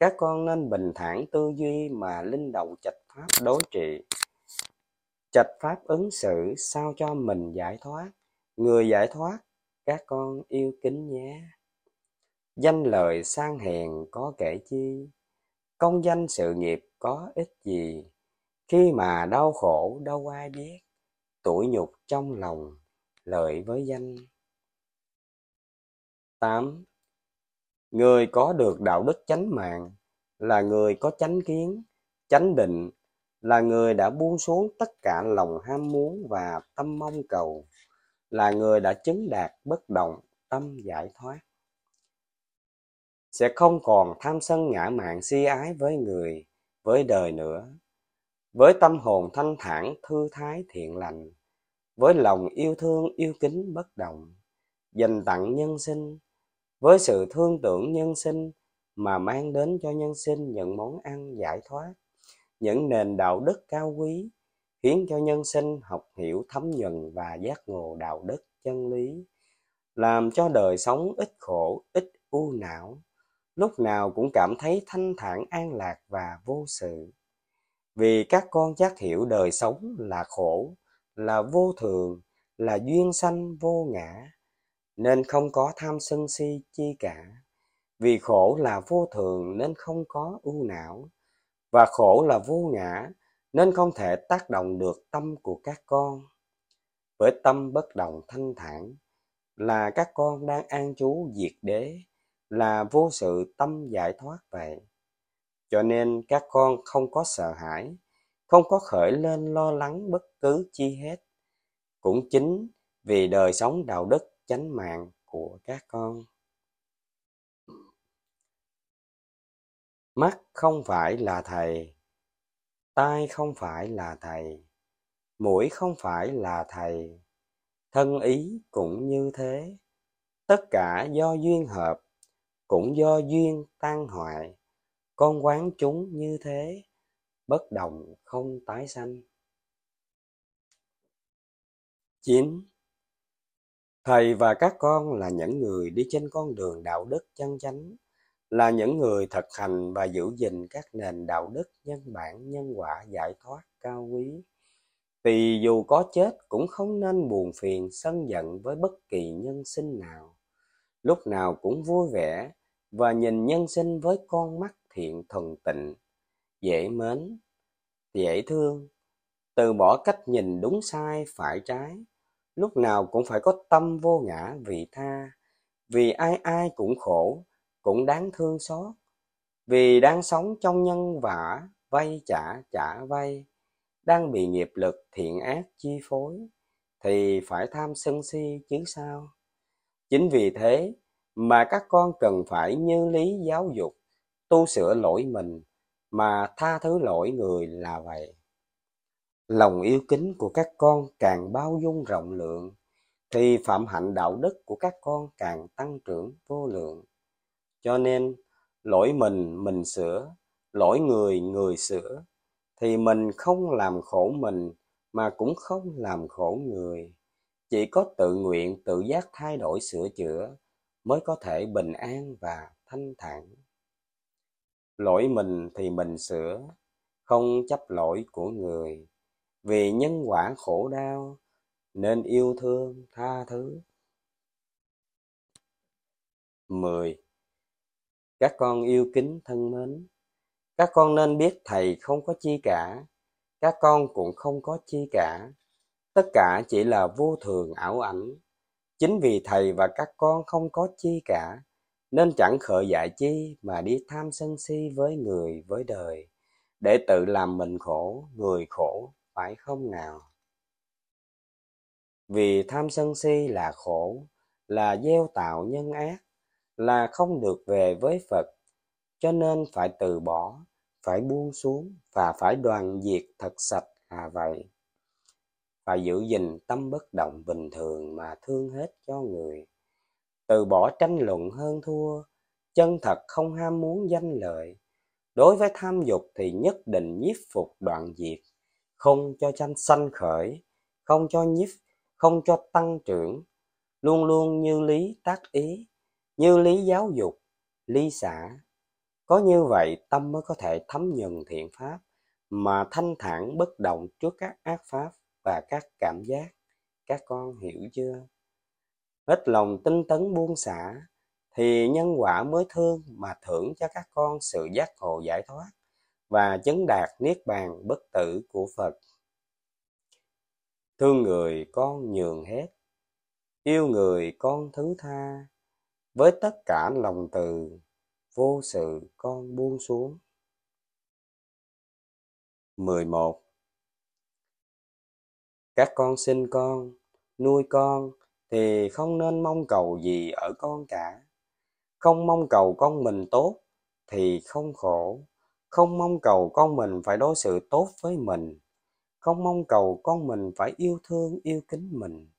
các 0.03 0.13
con 0.17 0.45
nên 0.45 0.69
bình 0.69 0.91
thản 0.95 1.25
tư 1.31 1.51
duy 1.55 1.89
mà 1.89 2.21
linh 2.21 2.51
đầu 2.51 2.75
trạch 2.81 2.97
pháp 3.07 3.27
đối 3.43 3.61
trị. 3.71 4.01
Trạch 5.31 5.47
pháp 5.59 5.83
ứng 5.83 6.11
xử 6.11 6.53
sao 6.57 6.93
cho 6.97 7.13
mình 7.13 7.53
giải 7.53 7.77
thoát. 7.81 8.11
Người 8.57 8.87
giải 8.89 9.07
thoát, 9.11 9.39
các 9.85 10.03
con 10.05 10.41
yêu 10.47 10.73
kính 10.81 11.09
nhé. 11.09 11.41
Danh 12.55 12.83
lời 12.83 13.23
sang 13.23 13.59
hèn 13.59 13.91
có 14.11 14.33
kể 14.37 14.59
chi? 14.65 15.09
Công 15.77 16.03
danh 16.03 16.27
sự 16.27 16.53
nghiệp 16.53 16.85
có 16.99 17.31
ích 17.35 17.53
gì? 17.63 18.03
Khi 18.67 18.91
mà 18.91 19.25
đau 19.25 19.53
khổ, 19.53 19.99
đâu 20.03 20.27
ai 20.27 20.49
biết. 20.49 20.79
Tuổi 21.43 21.67
nhục 21.67 21.91
trong 22.05 22.39
lòng, 22.39 22.77
lợi 23.23 23.61
với 23.61 23.85
danh. 23.85 24.15
Tám 26.39 26.83
người 27.93 28.27
có 28.27 28.53
được 28.53 28.81
đạo 28.81 29.03
đức 29.03 29.23
chánh 29.27 29.55
mạng 29.55 29.91
là 30.39 30.61
người 30.61 30.95
có 30.95 31.11
chánh 31.17 31.41
kiến, 31.41 31.83
chánh 32.27 32.55
định, 32.55 32.89
là 33.41 33.61
người 33.61 33.93
đã 33.93 34.09
buông 34.09 34.37
xuống 34.37 34.71
tất 34.79 34.89
cả 35.01 35.23
lòng 35.25 35.59
ham 35.63 35.87
muốn 35.91 36.27
và 36.29 36.61
tâm 36.75 36.99
mong 36.99 37.21
cầu, 37.29 37.67
là 38.29 38.51
người 38.51 38.79
đã 38.79 38.93
chứng 38.93 39.29
đạt 39.29 39.51
bất 39.65 39.89
động, 39.89 40.19
tâm 40.49 40.77
giải 40.77 41.09
thoát. 41.15 41.39
Sẽ 43.31 43.53
không 43.55 43.79
còn 43.83 44.13
tham 44.19 44.41
sân 44.41 44.71
ngã 44.71 44.89
mạn 44.89 45.21
si 45.21 45.43
ái 45.43 45.73
với 45.73 45.95
người, 45.95 46.45
với 46.83 47.03
đời 47.03 47.31
nữa. 47.31 47.67
Với 48.53 48.73
tâm 48.81 48.99
hồn 48.99 49.29
thanh 49.33 49.55
thản, 49.59 49.93
thư 50.09 50.27
thái, 50.31 50.63
thiện 50.69 50.97
lành, 50.97 51.31
với 51.95 52.13
lòng 52.13 52.47
yêu 52.55 52.75
thương, 52.75 53.05
yêu 53.15 53.33
kính, 53.39 53.73
bất 53.73 53.97
động, 53.97 54.33
dành 54.91 55.25
tặng 55.25 55.55
nhân 55.55 55.79
sinh 55.79 56.17
với 56.83 56.99
sự 56.99 57.25
thương 57.29 57.61
tưởng 57.61 57.91
nhân 57.93 58.15
sinh 58.15 58.51
mà 58.95 59.17
mang 59.17 59.53
đến 59.53 59.79
cho 59.81 59.91
nhân 59.91 60.15
sinh 60.15 60.53
những 60.53 60.77
món 60.77 60.99
ăn 61.03 61.35
giải 61.37 61.61
thoát 61.65 61.93
những 62.59 62.89
nền 62.89 63.17
đạo 63.17 63.39
đức 63.39 63.65
cao 63.67 63.93
quý 63.97 64.29
khiến 64.83 65.05
cho 65.09 65.17
nhân 65.17 65.43
sinh 65.43 65.79
học 65.83 66.09
hiểu 66.17 66.45
thấm 66.49 66.71
nhuần 66.71 67.11
và 67.13 67.35
giác 67.35 67.61
ngộ 67.65 67.97
đạo 67.99 68.23
đức 68.25 68.45
chân 68.63 68.89
lý 68.93 69.25
làm 69.95 70.31
cho 70.31 70.49
đời 70.49 70.77
sống 70.77 71.13
ít 71.17 71.33
khổ 71.39 71.83
ít 71.93 72.11
u 72.29 72.51
não 72.51 73.01
lúc 73.55 73.79
nào 73.79 74.11
cũng 74.11 74.29
cảm 74.33 74.53
thấy 74.59 74.83
thanh 74.87 75.13
thản 75.17 75.45
an 75.49 75.73
lạc 75.73 75.99
và 76.07 76.37
vô 76.45 76.65
sự. 76.67 77.11
Vì 77.95 78.23
các 78.23 78.47
con 78.49 78.75
chắc 78.75 78.99
hiểu 78.99 79.25
đời 79.25 79.51
sống 79.51 79.95
là 79.99 80.23
khổ 80.23 80.75
là 81.15 81.41
vô 81.41 81.73
thường 81.81 82.21
là 82.57 82.75
duyên 82.75 83.13
sanh 83.13 83.55
vô 83.55 83.87
ngã, 83.91 84.31
nên 84.97 85.23
không 85.23 85.51
có 85.51 85.73
tham 85.75 85.99
sân 85.99 86.27
si 86.27 86.61
chi 86.71 86.95
cả. 86.99 87.25
Vì 87.99 88.19
khổ 88.19 88.57
là 88.61 88.81
vô 88.87 89.07
thường 89.11 89.57
nên 89.57 89.73
không 89.75 90.03
có 90.07 90.39
ưu 90.43 90.63
não, 90.63 91.09
và 91.71 91.85
khổ 91.85 92.25
là 92.27 92.39
vô 92.47 92.71
ngã 92.73 93.09
nên 93.53 93.71
không 93.71 93.91
thể 93.95 94.15
tác 94.15 94.49
động 94.49 94.79
được 94.79 95.05
tâm 95.11 95.35
của 95.35 95.59
các 95.63 95.81
con. 95.85 96.21
Với 97.19 97.31
tâm 97.43 97.73
bất 97.73 97.95
động 97.95 98.21
thanh 98.27 98.53
thản 98.55 98.95
là 99.55 99.89
các 99.89 100.09
con 100.13 100.45
đang 100.45 100.67
an 100.67 100.95
trú 100.95 101.31
diệt 101.33 101.53
đế, 101.61 101.99
là 102.49 102.83
vô 102.83 103.09
sự 103.11 103.53
tâm 103.57 103.87
giải 103.89 104.13
thoát 104.17 104.37
vậy. 104.51 104.81
Cho 105.69 105.83
nên 105.83 106.23
các 106.27 106.43
con 106.49 106.77
không 106.85 107.11
có 107.11 107.23
sợ 107.23 107.53
hãi, 107.53 107.95
không 108.47 108.63
có 108.69 108.79
khởi 108.79 109.11
lên 109.11 109.53
lo 109.53 109.71
lắng 109.71 110.11
bất 110.11 110.23
cứ 110.41 110.69
chi 110.71 110.95
hết. 110.95 111.23
Cũng 111.99 112.29
chính 112.29 112.67
vì 113.03 113.27
đời 113.27 113.53
sống 113.53 113.85
đạo 113.85 114.05
đức 114.05 114.32
chánh 114.45 114.75
mạng 114.75 115.11
của 115.25 115.59
các 115.63 115.85
con. 115.87 116.25
Mắt 120.15 120.41
không 120.53 120.83
phải 120.83 121.17
là 121.17 121.41
thầy, 121.45 121.95
tai 122.93 123.27
không 123.27 123.53
phải 123.55 123.87
là 123.87 124.17
thầy, 124.21 124.65
mũi 125.39 125.69
không 125.71 125.95
phải 125.97 126.31
là 126.31 126.65
thầy, 126.69 127.21
thân 127.91 128.19
ý 128.19 128.61
cũng 128.71 129.09
như 129.09 129.31
thế. 129.33 129.77
Tất 130.45 130.65
cả 130.71 131.07
do 131.11 131.33
duyên 131.33 131.67
hợp, 131.67 131.99
cũng 132.67 132.97
do 132.97 133.17
duyên 133.17 133.65
tan 133.79 134.07
hoại. 134.07 134.57
Con 135.15 135.45
quán 135.45 135.71
chúng 135.77 136.09
như 136.11 136.37
thế, 136.41 136.83
bất 137.47 137.71
động 137.71 138.13
không 138.23 138.59
tái 138.65 138.87
sanh. 138.87 139.21
9. 142.21 142.72
Thầy 144.05 144.33
và 144.33 144.53
các 144.53 144.75
con 144.79 145.13
là 145.13 145.29
những 145.29 145.59
người 145.59 145.89
đi 145.89 146.05
trên 146.09 146.29
con 146.29 146.55
đường 146.55 146.83
đạo 146.83 147.05
đức 147.05 147.25
chân 147.35 147.59
chánh, 147.59 147.95
là 148.49 148.69
những 148.69 148.97
người 148.97 149.27
thực 149.27 149.45
hành 149.59 149.93
và 149.93 150.05
giữ 150.05 150.31
gìn 150.35 150.67
các 150.67 150.85
nền 150.93 151.25
đạo 151.25 151.51
đức 151.53 151.71
nhân 151.83 152.01
bản 152.05 152.51
nhân 152.51 152.73
quả 152.75 153.05
giải 153.09 153.33
thoát 153.43 153.61
cao 153.81 154.07
quý. 154.11 154.43
Vì 155.23 155.61
dù 155.63 155.83
có 155.83 156.09
chết 156.11 156.37
cũng 156.49 156.67
không 156.67 156.99
nên 156.99 157.29
buồn 157.29 157.51
phiền 157.55 157.89
sân 157.91 158.29
giận 158.29 158.61
với 158.61 158.75
bất 158.75 158.91
kỳ 159.09 159.29
nhân 159.29 159.65
sinh 159.65 159.99
nào. 159.99 160.35
Lúc 161.03 161.27
nào 161.27 161.55
cũng 161.61 161.83
vui 161.83 162.09
vẻ 162.13 162.51
và 162.91 163.11
nhìn 163.11 163.45
nhân 163.45 163.67
sinh 163.67 163.99
với 163.99 164.17
con 164.27 164.59
mắt 164.59 164.75
thiện 164.93 165.23
thuần 165.29 165.55
tịnh, 165.63 165.95
dễ 166.61 166.89
mến, 166.89 167.39
dễ 168.13 168.41
thương, 168.41 168.87
từ 169.55 169.73
bỏ 169.73 170.01
cách 170.03 170.27
nhìn 170.27 170.61
đúng 170.61 170.81
sai 170.81 171.25
phải 171.35 171.59
trái, 171.65 172.03
lúc 172.55 172.77
nào 172.77 173.05
cũng 173.05 173.25
phải 173.25 173.39
có 173.39 173.63
tâm 173.69 173.99
vô 173.99 174.23
ngã 174.25 174.55
vị 174.65 174.87
tha, 174.91 175.31
vì 175.89 176.11
ai 176.11 176.39
ai 176.43 176.69
cũng 176.75 176.95
khổ, 176.99 177.45
cũng 177.81 178.05
đáng 178.05 178.29
thương 178.33 178.59
xót, 178.59 178.93
vì 179.67 179.99
đang 179.99 180.21
sống 180.23 180.55
trong 180.61 180.83
nhân 180.83 181.19
vả, 181.19 181.67
vay 181.89 182.21
trả 182.25 182.61
trả 182.71 183.05
vay, 183.05 183.45
đang 184.05 184.31
bị 184.31 184.47
nghiệp 184.47 184.71
lực 184.75 184.95
thiện 185.11 185.39
ác 185.39 185.63
chi 185.77 185.99
phối, 186.03 186.47
thì 187.03 187.41
phải 187.47 187.67
tham 187.71 187.95
sân 187.95 188.23
si 188.23 188.59
chứ 188.69 188.77
sao. 188.85 189.29
Chính 190.09 190.29
vì 190.29 190.49
thế 190.49 190.95
mà 191.35 191.67
các 191.69 191.83
con 191.87 192.11
cần 192.19 192.43
phải 192.47 192.75
như 192.75 193.09
lý 193.09 193.39
giáo 193.47 193.71
dục, 193.73 193.95
tu 194.49 194.65
sửa 194.65 194.93
lỗi 194.93 195.25
mình, 195.25 195.61
mà 196.11 196.47
tha 196.57 196.79
thứ 196.79 196.99
lỗi 196.99 197.31
người 197.31 197.67
là 197.67 197.99
vậy. 197.99 198.35
Lòng 199.47 199.81
yêu 199.81 200.01
kính 200.07 200.35
của 200.37 200.49
các 200.49 200.67
con 200.77 201.07
càng 201.19 201.53
bao 201.53 201.79
dung 201.83 202.03
rộng 202.03 202.31
lượng, 202.31 202.71
thì 203.31 203.57
phạm 203.65 203.85
hạnh 203.85 204.13
đạo 204.13 204.35
đức 204.35 204.61
của 204.65 204.75
các 204.75 204.93
con 205.01 205.29
càng 205.37 205.67
tăng 205.75 205.99
trưởng 205.99 206.33
vô 206.47 206.67
lượng. 206.67 207.03
Cho 207.81 207.97
nên, 207.97 208.35
lỗi 208.83 209.13
mình 209.13 209.63
mình 209.63 209.85
sửa, 209.85 210.35
lỗi 210.73 210.99
người 210.99 211.39
người 211.39 211.77
sửa, 211.77 212.23
thì 212.81 212.97
mình 212.97 213.31
không 213.31 213.71
làm 213.71 214.01
khổ 214.01 214.31
mình 214.31 214.71
mà 215.13 215.29
cũng 215.37 215.55
không 215.55 215.93
làm 215.97 216.27
khổ 216.27 216.61
người. 216.65 217.13
Chỉ 217.69 217.85
có 217.85 218.13
tự 218.17 218.35
nguyện 218.35 218.83
tự 218.83 218.99
giác 218.99 219.29
thay 219.33 219.57
đổi 219.57 219.81
sửa 219.81 220.07
chữa 220.15 220.55
mới 221.03 221.19
có 221.25 221.35
thể 221.41 221.65
bình 221.65 221.93
an 221.93 222.35
và 222.41 222.71
thanh 222.85 223.13
thản. 223.17 223.55
Lỗi 224.97 225.27
mình 225.27 225.69
thì 225.75 225.89
mình 225.89 226.17
sửa, 226.17 226.61
không 227.23 227.61
chấp 227.67 227.89
lỗi 227.89 228.25
của 228.31 228.49
người 228.49 229.07
vì 229.63 229.91
nhân 229.91 230.23
quả 230.25 230.53
khổ 230.57 230.87
đau 230.87 231.39
nên 231.93 232.23
yêu 232.23 232.55
thương 232.61 233.05
tha 233.11 233.45
thứ 233.47 233.81
10. 236.67 237.17
Các 238.39 238.53
con 238.57 238.83
yêu 238.83 239.11
kính 239.13 239.39
thân 239.45 239.71
mến, 239.71 240.07
các 240.77 240.89
con 240.93 241.15
nên 241.15 241.37
biết 241.37 241.61
thầy 241.65 241.97
không 242.01 242.25
có 242.25 242.33
chi 242.39 242.59
cả, 242.63 243.05
các 243.61 243.75
con 243.79 244.13
cũng 244.13 244.35
không 244.35 244.61
có 244.61 244.77
chi 244.85 245.09
cả. 245.11 245.51
Tất 246.13 246.25
cả 246.33 246.61
chỉ 246.67 246.83
là 246.83 247.07
vô 247.07 247.35
thường 247.41 247.73
ảo 247.73 247.99
ảnh. 247.99 248.35
Chính 248.97 249.19
vì 249.19 249.41
thầy 249.45 249.73
và 249.73 249.87
các 249.95 250.09
con 250.17 250.43
không 250.45 250.71
có 250.71 250.87
chi 250.97 251.21
cả, 251.25 251.61
nên 252.11 252.31
chẳng 252.37 252.57
khởi 252.61 252.87
dại 252.87 253.09
chi 253.17 253.57
mà 253.61 253.81
đi 253.81 253.97
tham 254.07 254.31
sân 254.31 254.57
si 254.57 254.89
với 254.95 255.15
người 255.15 255.63
với 255.67 255.83
đời, 255.83 256.27
để 256.79 256.97
tự 257.07 257.25
làm 257.25 257.57
mình 257.57 257.79
khổ, 257.79 258.29
người 258.35 258.65
khổ 258.69 259.13
phải 259.33 259.55
không 259.55 259.91
nào? 259.91 260.21
Vì 262.27 262.63
tham 262.67 262.89
sân 262.89 263.15
si 263.15 263.47
là 263.47 263.71
khổ, 263.71 264.27
là 264.67 264.97
gieo 265.03 265.29
tạo 265.33 265.65
nhân 265.65 265.91
ác, 265.91 266.17
là 266.77 267.09
không 267.11 267.41
được 267.41 267.63
về 267.67 267.95
với 268.01 268.25
Phật, 268.29 268.45
cho 269.19 269.31
nên 269.31 269.65
phải 269.73 269.89
từ 269.99 270.19
bỏ, 270.19 270.65
phải 271.05 271.21
buông 271.21 271.53
xuống 271.53 271.95
và 272.13 272.33
phải 272.39 272.55
đoàn 272.55 273.01
diệt 273.01 273.23
thật 273.39 273.53
sạch 273.57 273.85
là 274.09 274.29
vậy. 274.33 274.69
Phải 275.85 276.03
giữ 276.03 276.21
gìn 276.29 276.59
tâm 276.67 276.89
bất 276.91 277.13
động 277.13 277.43
bình 277.45 277.69
thường 277.71 278.15
mà 278.15 278.35
thương 278.41 278.69
hết 278.69 278.95
cho 279.07 279.21
người. 279.21 279.65
Từ 280.47 280.65
bỏ 280.65 280.91
tranh 280.99 281.17
luận 281.19 281.49
hơn 281.49 281.81
thua, 281.83 282.23
chân 282.73 282.97
thật 283.01 283.17
không 283.27 283.53
ham 283.53 283.81
muốn 283.81 284.09
danh 284.09 284.33
lợi. 284.33 284.77
Đối 285.35 285.55
với 285.55 285.71
tham 285.73 286.01
dục 286.05 286.21
thì 286.35 286.51
nhất 286.51 286.77
định 286.85 287.19
nhiếp 287.19 287.35
phục 287.53 287.75
đoạn 287.79 288.13
diệt 288.17 288.39
không 289.03 289.33
cho 289.39 289.51
tranh 289.51 289.73
sanh 289.77 290.09
khởi, 290.11 290.63
không 291.03 291.27
cho 291.29 291.43
nhiếp, 291.43 291.69
không 292.17 292.41
cho 292.45 292.65
tăng 292.73 292.99
trưởng, 293.05 293.43
luôn 294.01 294.25
luôn 294.25 294.61
như 294.61 294.81
lý 294.81 295.19
tác 295.23 295.51
ý, 295.51 295.87
như 296.37 296.57
lý 296.57 296.85
giáo 296.85 297.11
dục, 297.13 297.41
lý 297.85 298.09
xã. 298.09 298.59
Có 299.25 299.39
như 299.39 299.63
vậy 299.63 300.05
tâm 300.09 300.31
mới 300.31 300.41
có 300.41 300.55
thể 300.59 300.85
thấm 300.87 301.11
nhuần 301.15 301.43
thiện 301.47 301.69
pháp, 301.77 301.99
mà 302.49 302.87
thanh 302.91 303.15
thản 303.19 303.57
bất 303.57 303.79
động 303.79 304.07
trước 304.19 304.35
các 304.37 304.55
ác 304.63 304.81
pháp 304.85 305.11
và 305.45 305.61
các 305.69 305.83
cảm 305.99 306.23
giác. 306.23 306.47
Các 307.05 307.21
con 307.25 307.59
hiểu 307.59 307.89
chưa? 307.93 308.27
Hết 309.27 309.43
lòng 309.45 309.77
tinh 309.83 310.03
tấn 310.07 310.33
buông 310.33 310.55
xả, 310.55 311.07
thì 311.55 311.89
nhân 311.89 312.21
quả 312.21 312.43
mới 312.43 312.65
thương 312.69 313.03
mà 313.07 313.33
thưởng 313.41 313.73
cho 313.79 313.87
các 313.93 314.07
con 314.11 314.41
sự 314.41 314.67
giác 314.73 314.89
ngộ 314.99 315.21
giải 315.25 315.41
thoát 315.47 315.69
và 316.33 316.57
chứng 316.57 316.85
đạt 316.87 317.09
niết 317.19 317.45
bàn 317.45 317.87
bất 317.87 318.11
tử 318.11 318.41
của 318.49 318.67
Phật. 318.75 318.99
Thương 320.97 321.23
người 321.23 321.65
con 321.71 322.13
nhường 322.13 322.43
hết, 322.43 322.67
yêu 323.63 323.87
người 323.87 324.35
con 324.39 324.69
thứ 324.73 324.95
tha, 324.97 325.47
với 326.13 326.31
tất 326.41 326.55
cả 326.65 326.89
lòng 326.95 327.27
từ, 327.31 327.79
vô 328.35 328.61
sự 328.63 329.01
con 329.17 329.55
buông 329.55 329.79
xuống. 329.79 330.17
11. 332.77 333.43
Các 335.75 335.91
con 335.95 336.17
sinh 336.17 336.47
con, 336.49 336.93
nuôi 337.37 337.63
con 337.69 338.11
thì 338.49 338.89
không 338.89 339.17
nên 339.17 339.43
mong 339.43 339.67
cầu 339.67 339.99
gì 340.03 340.31
ở 340.31 340.53
con 340.59 340.85
cả. 340.87 341.25
Không 341.97 342.27
mong 342.27 342.47
cầu 342.49 342.75
con 342.77 343.03
mình 343.03 343.25
tốt 343.31 343.59
thì 344.07 344.41
không 344.45 344.73
khổ 344.73 345.19
không 345.73 345.97
mong 345.97 346.19
cầu 346.19 346.51
con 346.53 346.75
mình 346.75 347.01
phải 347.05 347.17
đối 347.17 347.35
xử 347.35 347.59
tốt 347.69 347.87
với 348.01 348.17
mình. 348.17 348.59
Không 349.19 349.43
mong 349.43 349.65
cầu 349.65 349.99
con 350.03 350.27
mình 350.27 350.51
phải 350.57 350.73
yêu 350.77 350.99
thương, 351.03 351.39
yêu 351.43 351.61
kính 351.67 351.89
mình. 351.91 352.29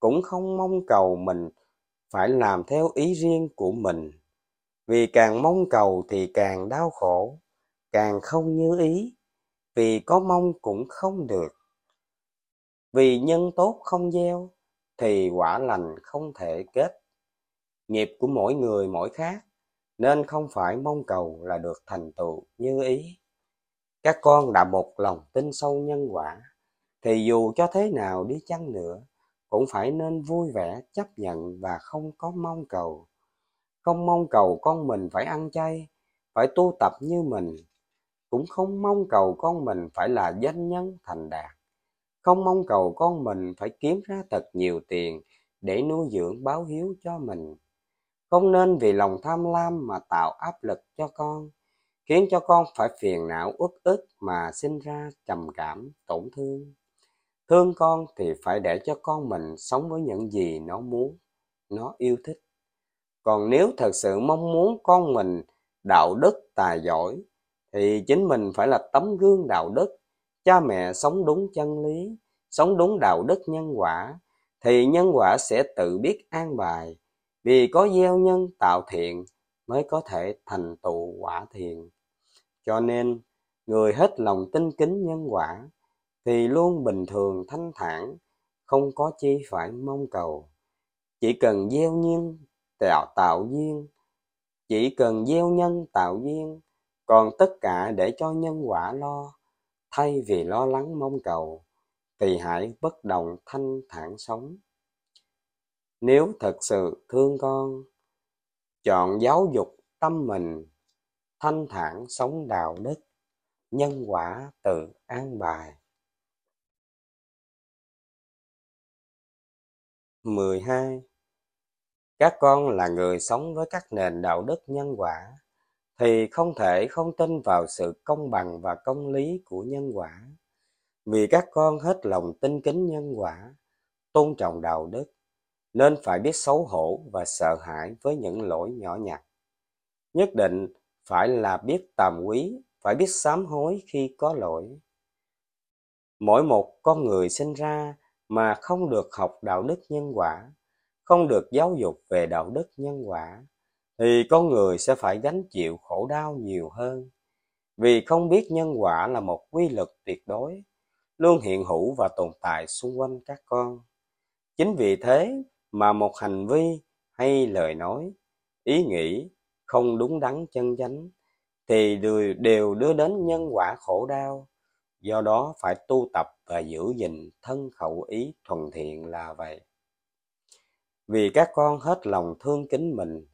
Cũng 0.00 0.22
không 0.22 0.56
mong 0.56 0.86
cầu 0.86 1.16
mình 1.16 1.48
phải 2.10 2.28
làm 2.28 2.64
theo 2.64 2.90
ý 2.94 3.14
riêng 3.14 3.48
của 3.56 3.72
mình. 3.72 4.10
Vì 4.86 5.06
càng 5.06 5.42
mong 5.42 5.68
cầu 5.68 6.04
thì 6.08 6.30
càng 6.34 6.68
đau 6.68 6.90
khổ, 6.90 7.38
càng 7.92 8.20
không 8.22 8.56
như 8.56 8.78
ý. 8.80 9.16
Vì 9.74 10.00
có 10.00 10.20
mong 10.20 10.52
cũng 10.62 10.84
không 10.88 11.26
được. 11.26 11.52
Vì 12.92 13.20
nhân 13.20 13.50
tốt 13.56 13.80
không 13.84 14.12
gieo, 14.12 14.50
thì 14.96 15.30
quả 15.30 15.58
lành 15.58 15.94
không 16.02 16.32
thể 16.34 16.64
kết. 16.72 17.00
Nghiệp 17.88 18.16
của 18.18 18.26
mỗi 18.26 18.54
người 18.54 18.88
mỗi 18.88 19.10
khác 19.10 19.44
nên 19.98 20.26
không 20.26 20.48
phải 20.52 20.76
mong 20.76 21.04
cầu 21.04 21.40
là 21.42 21.58
được 21.58 21.82
thành 21.86 22.12
tựu 22.12 22.42
như 22.58 22.82
ý. 22.82 23.18
Các 24.02 24.16
con 24.22 24.52
đã 24.52 24.64
một 24.64 24.94
lòng 24.96 25.20
tin 25.32 25.52
sâu 25.52 25.80
nhân 25.80 26.08
quả, 26.10 26.42
thì 27.02 27.24
dù 27.24 27.52
cho 27.56 27.66
thế 27.72 27.90
nào 27.90 28.24
đi 28.24 28.40
chăng 28.46 28.72
nữa, 28.72 29.00
cũng 29.50 29.64
phải 29.70 29.90
nên 29.90 30.22
vui 30.22 30.50
vẻ 30.54 30.80
chấp 30.92 31.06
nhận 31.18 31.60
và 31.60 31.78
không 31.80 32.12
có 32.18 32.30
mong 32.30 32.66
cầu. 32.68 33.06
Không 33.82 34.06
mong 34.06 34.26
cầu 34.30 34.58
con 34.62 34.86
mình 34.86 35.08
phải 35.12 35.24
ăn 35.24 35.50
chay 35.50 35.88
phải 36.38 36.48
tu 36.54 36.76
tập 36.80 36.92
như 37.00 37.22
mình. 37.22 37.56
Cũng 38.30 38.44
không 38.48 38.82
mong 38.82 39.08
cầu 39.08 39.34
con 39.38 39.64
mình 39.64 39.88
phải 39.94 40.08
là 40.08 40.38
danh 40.40 40.68
nhân 40.68 40.98
thành 41.04 41.30
đạt. 41.30 41.50
Không 42.22 42.44
mong 42.44 42.66
cầu 42.66 42.92
con 42.96 43.24
mình 43.24 43.54
phải 43.56 43.70
kiếm 43.80 44.00
ra 44.04 44.22
thật 44.30 44.50
nhiều 44.52 44.80
tiền 44.88 45.20
để 45.60 45.82
nuôi 45.82 46.08
dưỡng 46.12 46.44
báo 46.44 46.64
hiếu 46.64 46.94
cho 47.02 47.18
mình 47.18 47.54
không 48.30 48.52
nên 48.52 48.78
vì 48.78 48.92
lòng 48.92 49.16
tham 49.22 49.44
lam 49.44 49.86
mà 49.86 49.98
tạo 49.98 50.30
áp 50.30 50.64
lực 50.64 50.78
cho 50.96 51.08
con, 51.08 51.50
khiến 52.08 52.26
cho 52.30 52.40
con 52.40 52.64
phải 52.76 52.88
phiền 53.00 53.28
não 53.28 53.52
uất 53.58 53.70
ức 53.82 54.06
mà 54.20 54.50
sinh 54.54 54.78
ra 54.78 55.10
trầm 55.26 55.48
cảm, 55.54 55.92
tổn 56.06 56.28
thương. 56.36 56.74
Thương 57.48 57.74
con 57.76 58.06
thì 58.16 58.32
phải 58.44 58.60
để 58.60 58.80
cho 58.84 58.94
con 59.02 59.28
mình 59.28 59.54
sống 59.56 59.88
với 59.88 60.00
những 60.00 60.30
gì 60.30 60.58
nó 60.58 60.80
muốn, 60.80 61.16
nó 61.70 61.94
yêu 61.98 62.16
thích. 62.24 62.38
Còn 63.22 63.50
nếu 63.50 63.70
thật 63.76 63.90
sự 63.94 64.18
mong 64.20 64.52
muốn 64.52 64.78
con 64.82 65.12
mình 65.12 65.42
đạo 65.84 66.14
đức, 66.14 66.50
tài 66.54 66.80
giỏi, 66.80 67.22
thì 67.72 68.04
chính 68.06 68.28
mình 68.28 68.52
phải 68.54 68.66
là 68.66 68.88
tấm 68.92 69.16
gương 69.16 69.46
đạo 69.48 69.70
đức. 69.70 69.96
Cha 70.44 70.60
mẹ 70.60 70.92
sống 70.92 71.24
đúng 71.24 71.46
chân 71.54 71.84
lý, 71.86 72.16
sống 72.50 72.76
đúng 72.76 72.98
đạo 73.00 73.22
đức 73.22 73.42
nhân 73.46 73.72
quả, 73.78 74.18
thì 74.60 74.86
nhân 74.86 75.10
quả 75.14 75.36
sẽ 75.38 75.62
tự 75.76 75.98
biết 75.98 76.26
an 76.30 76.56
bài 76.56 76.96
vì 77.48 77.68
có 77.72 77.88
gieo 77.88 78.18
nhân 78.18 78.48
tạo 78.58 78.82
thiện 78.88 79.24
mới 79.66 79.84
có 79.90 80.02
thể 80.06 80.38
thành 80.46 80.76
tựu 80.82 81.14
quả 81.18 81.46
thiện 81.50 81.88
cho 82.68 82.80
nên, 82.80 83.20
người 83.66 83.92
hết 83.92 84.20
lòng 84.20 84.50
tin 84.52 84.72
kính 84.72 85.06
nhân 85.06 85.26
quả 85.32 85.68
thì 86.24 86.48
luôn 86.48 86.84
bình 86.84 87.06
thường 87.06 87.44
thanh 87.48 87.72
thản, 87.74 88.16
không 88.66 88.90
có 88.94 89.12
chi 89.18 89.42
phải 89.50 89.72
mong 89.72 90.06
cầu. 90.10 90.48
Chỉ 91.20 91.32
cần 91.32 91.70
gieo 91.70 91.92
nhân 91.92 92.38
tạo 92.78 93.12
tạo 93.16 93.48
duyên, 93.50 93.86
chỉ 94.68 94.90
cần 94.90 95.26
gieo 95.26 95.48
nhân 95.48 95.86
tạo 95.92 96.20
duyên, 96.24 96.60
còn 97.06 97.30
tất 97.38 97.52
cả 97.60 97.90
để 97.90 98.14
cho 98.18 98.32
nhân 98.32 98.68
quả 98.68 98.92
lo, 98.92 99.34
thay 99.90 100.22
vì 100.26 100.44
lo 100.44 100.66
lắng 100.66 100.98
mong 100.98 101.18
cầu, 101.24 101.64
thì 102.18 102.38
hãy 102.38 102.74
bất 102.80 103.04
động 103.04 103.36
thanh 103.46 103.80
thản 103.88 104.18
sống 104.18 104.56
nếu 106.00 106.32
thật 106.40 106.56
sự 106.60 107.04
thương 107.08 107.38
con 107.40 107.82
chọn 108.82 109.20
giáo 109.20 109.50
dục 109.54 109.76
tâm 109.98 110.26
mình 110.26 110.66
thanh 111.40 111.66
thản 111.70 112.04
sống 112.08 112.48
đạo 112.48 112.76
đức 112.80 113.00
nhân 113.70 114.04
quả 114.06 114.52
tự 114.62 114.88
an 115.06 115.38
bài 115.38 115.74
12. 120.22 121.02
Các 122.18 122.36
con 122.40 122.68
là 122.68 122.88
người 122.88 123.20
sống 123.20 123.54
với 123.54 123.66
các 123.70 123.92
nền 123.92 124.22
đạo 124.22 124.42
đức 124.42 124.62
nhân 124.66 124.94
quả 124.96 125.32
thì 125.98 126.28
không 126.30 126.54
thể 126.56 126.86
không 126.90 127.16
tin 127.16 127.40
vào 127.40 127.66
sự 127.66 128.00
công 128.04 128.30
bằng 128.30 128.60
và 128.60 128.74
công 128.74 129.12
lý 129.12 129.42
của 129.44 129.62
nhân 129.62 129.90
quả. 129.94 130.28
Vì 131.04 131.26
các 131.30 131.46
con 131.50 131.78
hết 131.78 132.00
lòng 132.02 132.32
tin 132.40 132.60
kính 132.60 132.86
nhân 132.86 133.12
quả, 133.16 133.54
tôn 134.12 134.34
trọng 134.38 134.60
đạo 134.60 134.86
đức, 134.86 135.04
nên 135.78 135.96
phải 136.02 136.18
biết 136.18 136.36
xấu 136.36 136.64
hổ 136.64 137.00
và 137.12 137.24
sợ 137.24 137.56
hãi 137.62 137.94
với 138.02 138.16
những 138.16 138.42
lỗi 138.42 138.70
nhỏ 138.70 138.96
nhặt. 138.96 139.22
Nhất 140.12 140.34
định 140.34 140.68
phải 141.08 141.28
là 141.28 141.56
biết 141.56 141.96
tàm 141.96 142.22
quý, 142.24 142.62
phải 142.80 142.94
biết 142.94 143.06
sám 143.08 143.46
hối 143.46 143.82
khi 143.86 144.14
có 144.18 144.34
lỗi. 144.34 144.78
Mỗi 146.18 146.42
một 146.42 146.74
con 146.82 147.04
người 147.04 147.28
sinh 147.28 147.54
ra 147.54 147.96
mà 148.28 148.54
không 148.54 148.90
được 148.90 149.08
học 149.12 149.38
đạo 149.42 149.62
đức 149.62 149.80
nhân 149.88 150.12
quả, 150.14 150.52
không 151.04 151.28
được 151.28 151.48
giáo 151.52 151.74
dục 151.78 152.00
về 152.08 152.26
đạo 152.26 152.50
đức 152.50 152.70
nhân 152.76 153.08
quả, 153.08 153.46
thì 153.98 154.22
con 154.30 154.48
người 154.48 154.78
sẽ 154.78 154.94
phải 154.94 155.18
gánh 155.18 155.42
chịu 155.50 155.76
khổ 155.76 156.06
đau 156.06 156.34
nhiều 156.34 156.68
hơn. 156.68 157.10
Vì 157.76 158.04
không 158.04 158.28
biết 158.28 158.46
nhân 158.50 158.74
quả 158.80 159.06
là 159.06 159.20
một 159.20 159.46
quy 159.50 159.68
luật 159.68 159.88
tuyệt 160.04 160.22
đối, 160.26 160.62
luôn 161.18 161.40
hiện 161.40 161.64
hữu 161.64 161.94
và 161.94 162.08
tồn 162.16 162.30
tại 162.40 162.66
xung 162.66 163.00
quanh 163.00 163.20
các 163.26 163.42
con. 163.46 163.80
Chính 164.56 164.76
vì 164.76 164.96
thế 164.96 165.42
mà 165.72 165.92
một 165.92 166.16
hành 166.16 166.46
vi 166.46 166.80
hay 167.12 167.46
lời 167.46 167.74
nói, 167.74 168.12
ý 168.64 168.84
nghĩ 168.84 169.28
không 169.64 169.98
đúng 169.98 170.20
đắn 170.20 170.46
chân 170.52 170.76
chánh 170.76 171.08
thì 171.68 171.96
đều 172.38 172.74
đưa 172.74 172.92
đến 172.92 173.26
nhân 173.26 173.48
quả 173.52 173.74
khổ 173.78 174.06
đau. 174.06 174.48
Do 175.00 175.20
đó 175.20 175.54
phải 175.60 175.74
tu 175.88 176.10
tập 176.12 176.26
và 176.46 176.58
giữ 176.58 176.82
gìn 176.96 177.30
thân 177.42 177.70
khẩu 177.70 178.02
ý 178.08 178.34
thuần 178.44 178.70
thiện 178.72 179.06
là 179.06 179.32
vậy. 179.32 179.60
Vì 181.08 181.30
các 181.34 181.50
con 181.54 181.78
hết 181.78 182.06
lòng 182.06 182.34
thương 182.40 182.68
kính 182.68 182.96
mình, 182.96 183.26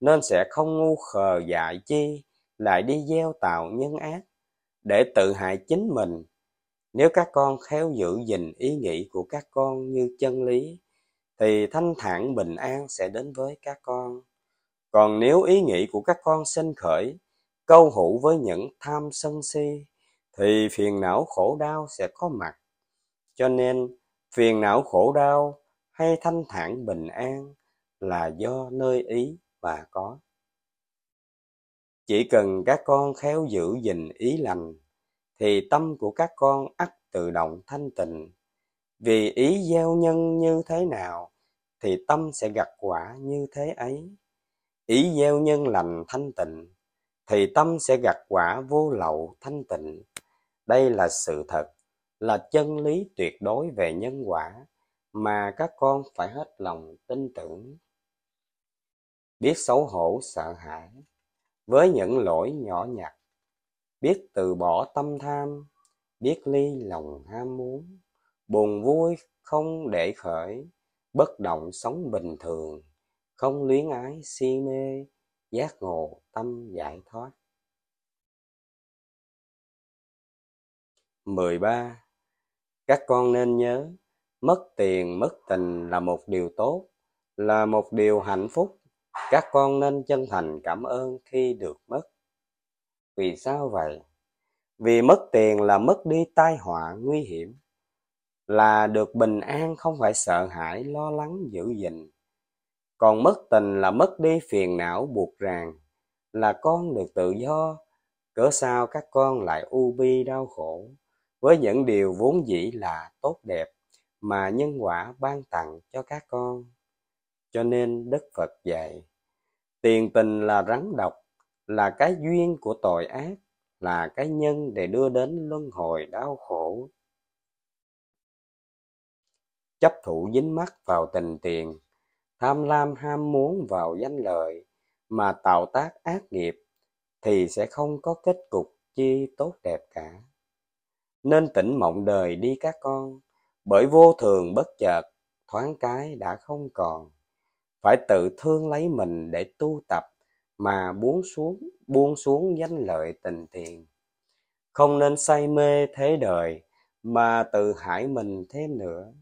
nên 0.00 0.22
sẽ 0.22 0.44
không 0.50 0.78
ngu 0.78 0.96
khờ 0.96 1.40
dại 1.48 1.80
chi 1.86 2.22
lại 2.58 2.82
đi 2.82 3.04
gieo 3.08 3.32
tạo 3.40 3.70
nhân 3.70 3.96
ác 3.96 4.20
để 4.84 5.12
tự 5.14 5.32
hại 5.32 5.58
chính 5.68 5.88
mình. 5.94 6.24
Nếu 6.92 7.08
các 7.14 7.28
con 7.32 7.58
khéo 7.58 7.92
giữ 7.94 8.18
gìn 8.26 8.52
ý 8.56 8.76
nghĩ 8.76 9.08
của 9.10 9.22
các 9.22 9.46
con 9.50 9.92
như 9.92 10.16
chân 10.18 10.44
lý, 10.44 10.78
thì 11.38 11.66
thanh 11.66 11.94
thản 11.98 12.34
bình 12.34 12.56
an 12.56 12.88
sẽ 12.88 13.08
đến 13.08 13.32
với 13.32 13.58
các 13.62 13.78
con. 13.82 14.22
Còn 14.90 15.20
nếu 15.20 15.42
ý 15.42 15.60
nghĩ 15.60 15.86
của 15.92 16.00
các 16.00 16.16
con 16.22 16.44
sinh 16.44 16.74
khởi, 16.76 17.18
câu 17.66 17.90
hữu 17.90 18.18
với 18.18 18.36
những 18.36 18.68
tham 18.80 19.08
sân 19.12 19.42
si, 19.42 19.86
thì 20.38 20.68
phiền 20.72 21.00
não 21.00 21.24
khổ 21.24 21.56
đau 21.60 21.86
sẽ 21.98 22.08
có 22.14 22.28
mặt. 22.28 22.54
Cho 23.34 23.48
nên, 23.48 23.96
phiền 24.34 24.60
não 24.60 24.82
khổ 24.82 25.12
đau 25.12 25.60
hay 25.90 26.18
thanh 26.20 26.44
thản 26.48 26.86
bình 26.86 27.06
an 27.08 27.54
là 28.00 28.26
do 28.26 28.68
nơi 28.72 29.02
ý 29.02 29.38
và 29.60 29.86
có. 29.90 30.18
Chỉ 32.06 32.28
cần 32.30 32.62
các 32.66 32.80
con 32.84 33.14
khéo 33.14 33.46
giữ 33.50 33.76
gìn 33.82 34.08
ý 34.14 34.36
lành, 34.36 34.74
thì 35.38 35.68
tâm 35.70 35.96
của 35.98 36.10
các 36.10 36.30
con 36.36 36.66
ắt 36.76 36.90
tự 37.10 37.30
động 37.30 37.60
thanh 37.66 37.90
tịnh. 37.90 38.32
Vì 38.98 39.30
ý 39.30 39.62
gieo 39.62 39.96
nhân 39.96 40.38
như 40.38 40.62
thế 40.66 40.84
nào, 40.84 41.30
thì 41.80 42.04
tâm 42.08 42.30
sẽ 42.32 42.48
gặt 42.48 42.68
quả 42.78 43.16
như 43.20 43.46
thế 43.52 43.74
ấy. 43.76 44.16
Ý 44.86 45.14
gieo 45.18 45.38
nhân 45.38 45.68
lành 45.68 46.04
thanh 46.08 46.32
tịnh, 46.32 46.74
thì 47.26 47.52
tâm 47.54 47.78
sẽ 47.78 47.96
gặt 47.96 48.16
quả 48.28 48.60
vô 48.60 48.90
lậu 48.90 49.36
thanh 49.40 49.64
tịnh. 49.64 50.02
Đây 50.66 50.90
là 50.90 51.08
sự 51.08 51.44
thật, 51.48 51.72
là 52.20 52.48
chân 52.50 52.78
lý 52.78 53.10
tuyệt 53.16 53.42
đối 53.42 53.70
về 53.70 53.92
nhân 53.92 54.22
quả 54.26 54.66
mà 55.12 55.54
các 55.56 55.70
con 55.76 56.02
phải 56.14 56.28
hết 56.28 56.54
lòng 56.58 56.96
tin 57.06 57.34
tưởng. 57.34 57.76
Biết 59.40 59.54
xấu 59.56 59.86
hổ 59.86 60.20
sợ 60.22 60.52
hãi 60.52 60.90
với 61.66 61.90
những 61.90 62.18
lỗi 62.18 62.52
nhỏ 62.52 62.84
nhặt, 62.84 63.12
biết 64.00 64.26
từ 64.32 64.54
bỏ 64.54 64.92
tâm 64.94 65.18
tham, 65.18 65.66
biết 66.20 66.40
ly 66.44 66.84
lòng 66.84 67.24
ham 67.26 67.56
muốn, 67.56 67.98
buồn 68.48 68.82
vui 68.82 69.16
không 69.42 69.90
để 69.90 70.12
khởi, 70.12 70.68
bất 71.12 71.40
động 71.40 71.72
sống 71.72 72.10
bình 72.10 72.36
thường, 72.40 72.82
không 73.36 73.64
luyến 73.64 73.90
ái 73.90 74.20
si 74.24 74.60
mê, 74.60 75.06
giác 75.50 75.76
ngộ 75.80 76.22
tâm 76.32 76.68
giải 76.70 77.00
thoát. 77.06 77.30
13. 81.24 82.04
Các 82.86 83.00
con 83.06 83.32
nên 83.32 83.56
nhớ, 83.56 83.90
mất 84.40 84.68
tiền, 84.76 85.20
mất 85.20 85.38
tình 85.48 85.90
là 85.90 86.00
một 86.00 86.20
điều 86.26 86.50
tốt, 86.56 86.88
là 87.36 87.66
một 87.66 87.92
điều 87.92 88.20
hạnh 88.20 88.48
phúc. 88.50 88.80
Các 89.30 89.44
con 89.52 89.80
nên 89.80 90.04
chân 90.06 90.26
thành 90.30 90.60
cảm 90.64 90.82
ơn 90.82 91.18
khi 91.24 91.54
được 91.54 91.76
mất. 91.86 92.02
Vì 93.16 93.36
sao 93.36 93.68
vậy? 93.68 94.00
Vì 94.78 95.02
mất 95.02 95.28
tiền 95.32 95.60
là 95.60 95.78
mất 95.78 96.02
đi 96.06 96.24
tai 96.34 96.56
họa 96.56 96.94
nguy 96.98 97.20
hiểm, 97.20 97.58
là 98.48 98.86
được 98.86 99.14
bình 99.14 99.40
an 99.40 99.76
không 99.76 99.96
phải 100.00 100.14
sợ 100.14 100.46
hãi 100.46 100.84
lo 100.84 101.10
lắng 101.10 101.38
giữ 101.50 101.72
gìn. 101.76 102.10
Còn 102.98 103.22
mất 103.22 103.34
tình 103.50 103.80
là 103.80 103.90
mất 103.90 104.20
đi 104.20 104.38
phiền 104.50 104.76
não 104.76 105.06
buộc 105.06 105.38
ràng, 105.38 105.72
là 106.32 106.52
con 106.62 106.94
được 106.94 107.14
tự 107.14 107.30
do, 107.30 107.78
Cớ 108.38 108.50
sao 108.52 108.86
các 108.86 109.04
con 109.10 109.42
lại 109.42 109.66
u 109.70 109.92
bi 109.92 110.24
đau 110.24 110.46
khổ 110.46 110.90
với 111.40 111.58
những 111.58 111.86
điều 111.86 112.12
vốn 112.12 112.46
dĩ 112.46 112.70
là 112.70 113.10
tốt 113.20 113.40
đẹp 113.42 113.68
mà 114.20 114.48
nhân 114.48 114.82
quả 114.82 115.14
ban 115.18 115.42
tặng 115.42 115.80
cho 115.92 116.02
các 116.02 116.24
con. 116.28 116.64
Cho 117.50 117.62
nên 117.62 118.10
Đức 118.10 118.28
Phật 118.34 118.50
dạy, 118.64 119.02
tiền 119.80 120.10
tình 120.14 120.46
là 120.46 120.64
rắn 120.68 120.92
độc, 120.96 121.12
là 121.66 121.90
cái 121.90 122.16
duyên 122.20 122.56
của 122.60 122.74
tội 122.82 123.06
ác, 123.06 123.34
là 123.80 124.08
cái 124.16 124.28
nhân 124.28 124.74
để 124.74 124.86
đưa 124.86 125.08
đến 125.08 125.48
luân 125.48 125.70
hồi 125.72 126.06
đau 126.06 126.36
khổ. 126.36 126.88
Chấp 129.80 129.94
thủ 130.04 130.30
dính 130.34 130.54
mắc 130.54 130.74
vào 130.84 131.06
tình 131.12 131.38
tiền, 131.38 131.78
tham 132.38 132.62
lam 132.62 132.94
ham 132.94 133.32
muốn 133.32 133.66
vào 133.68 133.96
danh 133.96 134.16
lợi 134.16 134.64
mà 135.08 135.32
tạo 135.32 135.66
tác 135.72 135.90
ác 136.02 136.22
nghiệp 136.30 136.62
thì 137.22 137.48
sẽ 137.48 137.66
không 137.66 138.02
có 138.02 138.14
kết 138.14 138.36
cục 138.50 138.76
chi 138.94 139.34
tốt 139.36 139.54
đẹp 139.62 139.80
cả 139.90 140.20
nên 141.22 141.48
tỉnh 141.54 141.78
mộng 141.78 142.04
đời 142.04 142.36
đi 142.36 142.56
các 142.60 142.76
con 142.80 143.20
bởi 143.64 143.86
vô 143.86 144.12
thường 144.12 144.54
bất 144.54 144.66
chợt 144.78 145.02
thoáng 145.48 145.74
cái 145.80 146.14
đã 146.14 146.36
không 146.36 146.68
còn. 146.74 147.10
Phải 147.82 147.96
tự 148.08 148.30
thương 148.38 148.70
lấy 148.70 148.88
mình 148.88 149.30
để 149.30 149.44
tu 149.58 149.80
tập 149.88 150.04
mà 150.58 150.92
buông 150.92 151.22
xuống, 151.34 151.68
buông 151.86 152.16
xuống 152.16 152.58
danh 152.58 152.78
lợi 152.86 153.12
tình 153.22 153.46
tiền. 153.46 153.86
Không 154.72 154.98
nên 154.98 155.16
say 155.16 155.48
mê 155.48 155.86
thế 155.94 156.16
đời 156.16 156.62
mà 157.02 157.42
tự 157.52 157.74
hại 157.78 158.06
mình 158.06 158.44
thêm 158.48 158.78
nữa. 158.78 159.12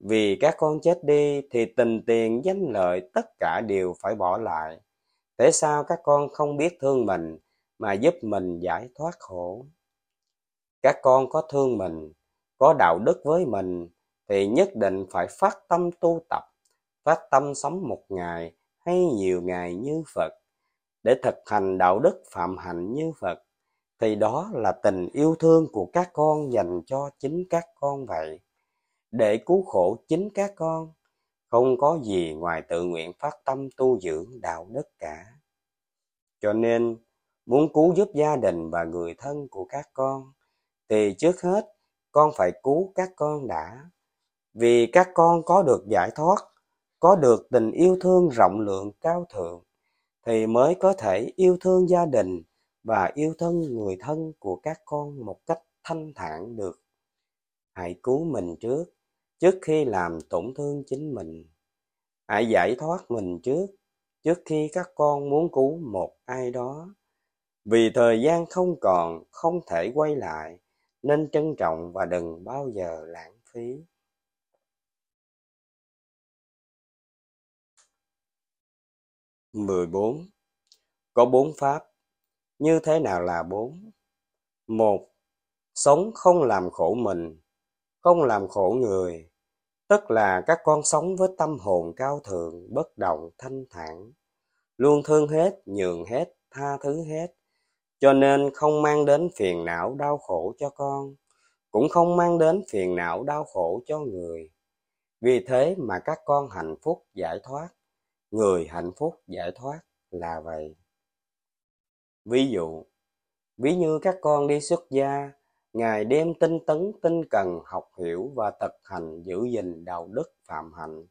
Vì 0.00 0.36
các 0.40 0.54
con 0.58 0.80
chết 0.80 1.04
đi 1.04 1.42
thì 1.50 1.66
tình 1.66 2.02
tiền 2.06 2.44
danh 2.44 2.72
lợi 2.72 3.10
tất 3.14 3.26
cả 3.40 3.60
đều 3.60 3.94
phải 4.02 4.14
bỏ 4.14 4.38
lại. 4.38 4.80
Tại 5.36 5.52
sao 5.52 5.84
các 5.84 6.00
con 6.02 6.28
không 6.28 6.56
biết 6.56 6.78
thương 6.80 7.06
mình 7.06 7.38
mà 7.78 7.92
giúp 7.92 8.14
mình 8.22 8.58
giải 8.58 8.88
thoát 8.94 9.18
khổ? 9.18 9.66
Các 10.82 10.96
con 11.02 11.28
có 11.28 11.42
thương 11.52 11.78
mình, 11.78 12.12
có 12.58 12.74
đạo 12.78 12.98
đức 12.98 13.20
với 13.24 13.46
mình 13.46 13.88
thì 14.28 14.46
nhất 14.46 14.70
định 14.74 15.06
phải 15.10 15.26
phát 15.30 15.58
tâm 15.68 15.90
tu 16.00 16.20
tập, 16.30 16.42
phát 17.04 17.18
tâm 17.30 17.54
sống 17.54 17.88
một 17.88 18.04
ngày 18.08 18.54
hay 18.78 19.04
nhiều 19.04 19.42
ngày 19.42 19.74
như 19.74 20.02
Phật 20.14 20.32
để 21.02 21.14
thực 21.22 21.34
hành 21.46 21.78
đạo 21.78 21.98
đức 21.98 22.22
phạm 22.30 22.56
hạnh 22.56 22.92
như 22.92 23.12
Phật 23.20 23.38
thì 23.98 24.14
đó 24.14 24.50
là 24.54 24.72
tình 24.72 25.08
yêu 25.12 25.34
thương 25.38 25.66
của 25.72 25.86
các 25.92 26.10
con 26.12 26.52
dành 26.52 26.82
cho 26.86 27.10
chính 27.18 27.44
các 27.50 27.64
con 27.74 28.06
vậy 28.06 28.40
để 29.10 29.36
cứu 29.46 29.62
khổ 29.62 29.96
chính 30.08 30.30
các 30.30 30.52
con, 30.56 30.92
không 31.48 31.78
có 31.78 31.98
gì 32.02 32.34
ngoài 32.34 32.62
tự 32.68 32.84
nguyện 32.84 33.12
phát 33.18 33.36
tâm 33.44 33.68
tu 33.76 34.00
dưỡng 34.00 34.40
đạo 34.40 34.66
đức 34.70 34.88
cả. 34.98 35.24
Cho 36.40 36.52
nên, 36.52 36.96
muốn 37.46 37.72
cứu 37.72 37.94
giúp 37.94 38.08
gia 38.14 38.36
đình 38.36 38.70
và 38.70 38.84
người 38.84 39.14
thân 39.18 39.48
của 39.48 39.64
các 39.64 39.90
con, 39.92 40.32
thì 40.88 41.14
trước 41.18 41.42
hết, 41.42 41.66
con 42.12 42.30
phải 42.36 42.52
cứu 42.62 42.92
các 42.94 43.10
con 43.16 43.46
đã. 43.46 43.90
Vì 44.54 44.86
các 44.86 45.08
con 45.14 45.42
có 45.42 45.62
được 45.62 45.84
giải 45.90 46.10
thoát, 46.14 46.36
có 47.00 47.16
được 47.16 47.46
tình 47.50 47.70
yêu 47.70 47.96
thương 48.00 48.28
rộng 48.28 48.60
lượng 48.60 48.92
cao 49.00 49.26
thượng, 49.34 49.62
thì 50.26 50.46
mới 50.46 50.74
có 50.74 50.92
thể 50.92 51.32
yêu 51.36 51.56
thương 51.60 51.88
gia 51.88 52.06
đình 52.06 52.42
và 52.82 53.10
yêu 53.14 53.34
thương 53.38 53.60
người 53.60 53.96
thân 54.00 54.32
của 54.38 54.56
các 54.56 54.80
con 54.84 55.24
một 55.26 55.38
cách 55.46 55.62
thanh 55.84 56.12
thản 56.14 56.56
được. 56.56 56.82
Hãy 57.72 58.00
cứu 58.02 58.24
mình 58.24 58.56
trước 58.60 58.84
trước 59.38 59.58
khi 59.62 59.84
làm 59.84 60.20
tổn 60.20 60.54
thương 60.56 60.82
chính 60.86 61.14
mình, 61.14 61.44
hãy 62.26 62.48
giải 62.48 62.74
thoát 62.78 63.10
mình 63.10 63.40
trước 63.42 63.66
trước 64.22 64.42
khi 64.44 64.70
các 64.72 64.90
con 64.94 65.30
muốn 65.30 65.52
cứu 65.52 65.78
một 65.78 66.16
ai 66.24 66.50
đó. 66.50 66.94
Vì 67.64 67.90
thời 67.94 68.22
gian 68.22 68.46
không 68.46 68.80
còn, 68.80 69.24
không 69.30 69.60
thể 69.66 69.92
quay 69.94 70.16
lại, 70.16 70.58
nên 71.02 71.30
trân 71.30 71.54
trọng 71.58 71.92
và 71.92 72.04
đừng 72.04 72.44
bao 72.44 72.70
giờ 72.74 73.04
lãng 73.06 73.38
phí. 73.52 73.84
Mười 79.52 79.86
bốn. 79.86 80.26
Có 81.14 81.24
bốn 81.24 81.52
pháp. 81.58 81.84
Như 82.58 82.80
thế 82.84 83.00
nào 83.00 83.22
là 83.22 83.42
bốn? 83.42 83.90
Một, 84.66 85.08
sống 85.74 86.10
không 86.14 86.42
làm 86.42 86.70
khổ 86.70 86.94
mình 86.94 87.40
không 88.08 88.22
làm 88.22 88.48
khổ 88.48 88.76
người, 88.80 89.30
tức 89.88 90.10
là 90.10 90.42
các 90.46 90.58
con 90.64 90.82
sống 90.82 91.16
với 91.16 91.28
tâm 91.38 91.58
hồn 91.58 91.92
cao 91.96 92.20
thượng, 92.24 92.74
bất 92.74 92.98
động, 92.98 93.30
thanh 93.38 93.64
thản. 93.70 94.12
Luôn 94.76 95.02
thương 95.04 95.28
hết, 95.28 95.62
nhường 95.66 96.04
hết, 96.04 96.34
tha 96.50 96.76
thứ 96.82 97.04
hết. 97.04 97.26
Cho 97.98 98.12
nên 98.12 98.50
không 98.54 98.82
mang 98.82 99.04
đến 99.04 99.28
phiền 99.36 99.64
não 99.64 99.94
đau 99.94 100.18
khổ 100.18 100.54
cho 100.58 100.70
con, 100.70 101.14
cũng 101.70 101.88
không 101.88 102.16
mang 102.16 102.38
đến 102.38 102.64
phiền 102.68 102.94
não 102.94 103.24
đau 103.24 103.44
khổ 103.44 103.82
cho 103.86 103.98
người. 103.98 104.50
Vì 105.20 105.44
thế 105.46 105.74
mà 105.78 105.98
các 105.98 106.18
con 106.24 106.48
hạnh 106.50 106.76
phúc 106.82 107.06
giải 107.14 107.38
thoát, 107.42 107.68
người 108.30 108.66
hạnh 108.66 108.92
phúc 108.96 109.14
giải 109.26 109.52
thoát 109.54 109.80
là 110.10 110.40
vậy. 110.40 110.76
Ví 112.24 112.48
dụ, 112.50 112.84
ví 113.56 113.76
như 113.76 113.98
các 114.02 114.16
con 114.20 114.46
đi 114.46 114.60
xuất 114.60 114.90
gia 114.90 115.32
ngày 115.72 116.04
đêm 116.04 116.34
tinh 116.34 116.58
tấn, 116.66 116.92
tinh 117.02 117.24
cần 117.30 117.60
học 117.64 117.90
hiểu 117.98 118.32
và 118.34 118.50
thực 118.60 118.72
hành 118.82 119.22
giữ 119.22 119.44
gìn 119.44 119.84
đạo 119.84 120.08
đức 120.10 120.32
phạm 120.48 120.72
hạnh, 120.72 121.06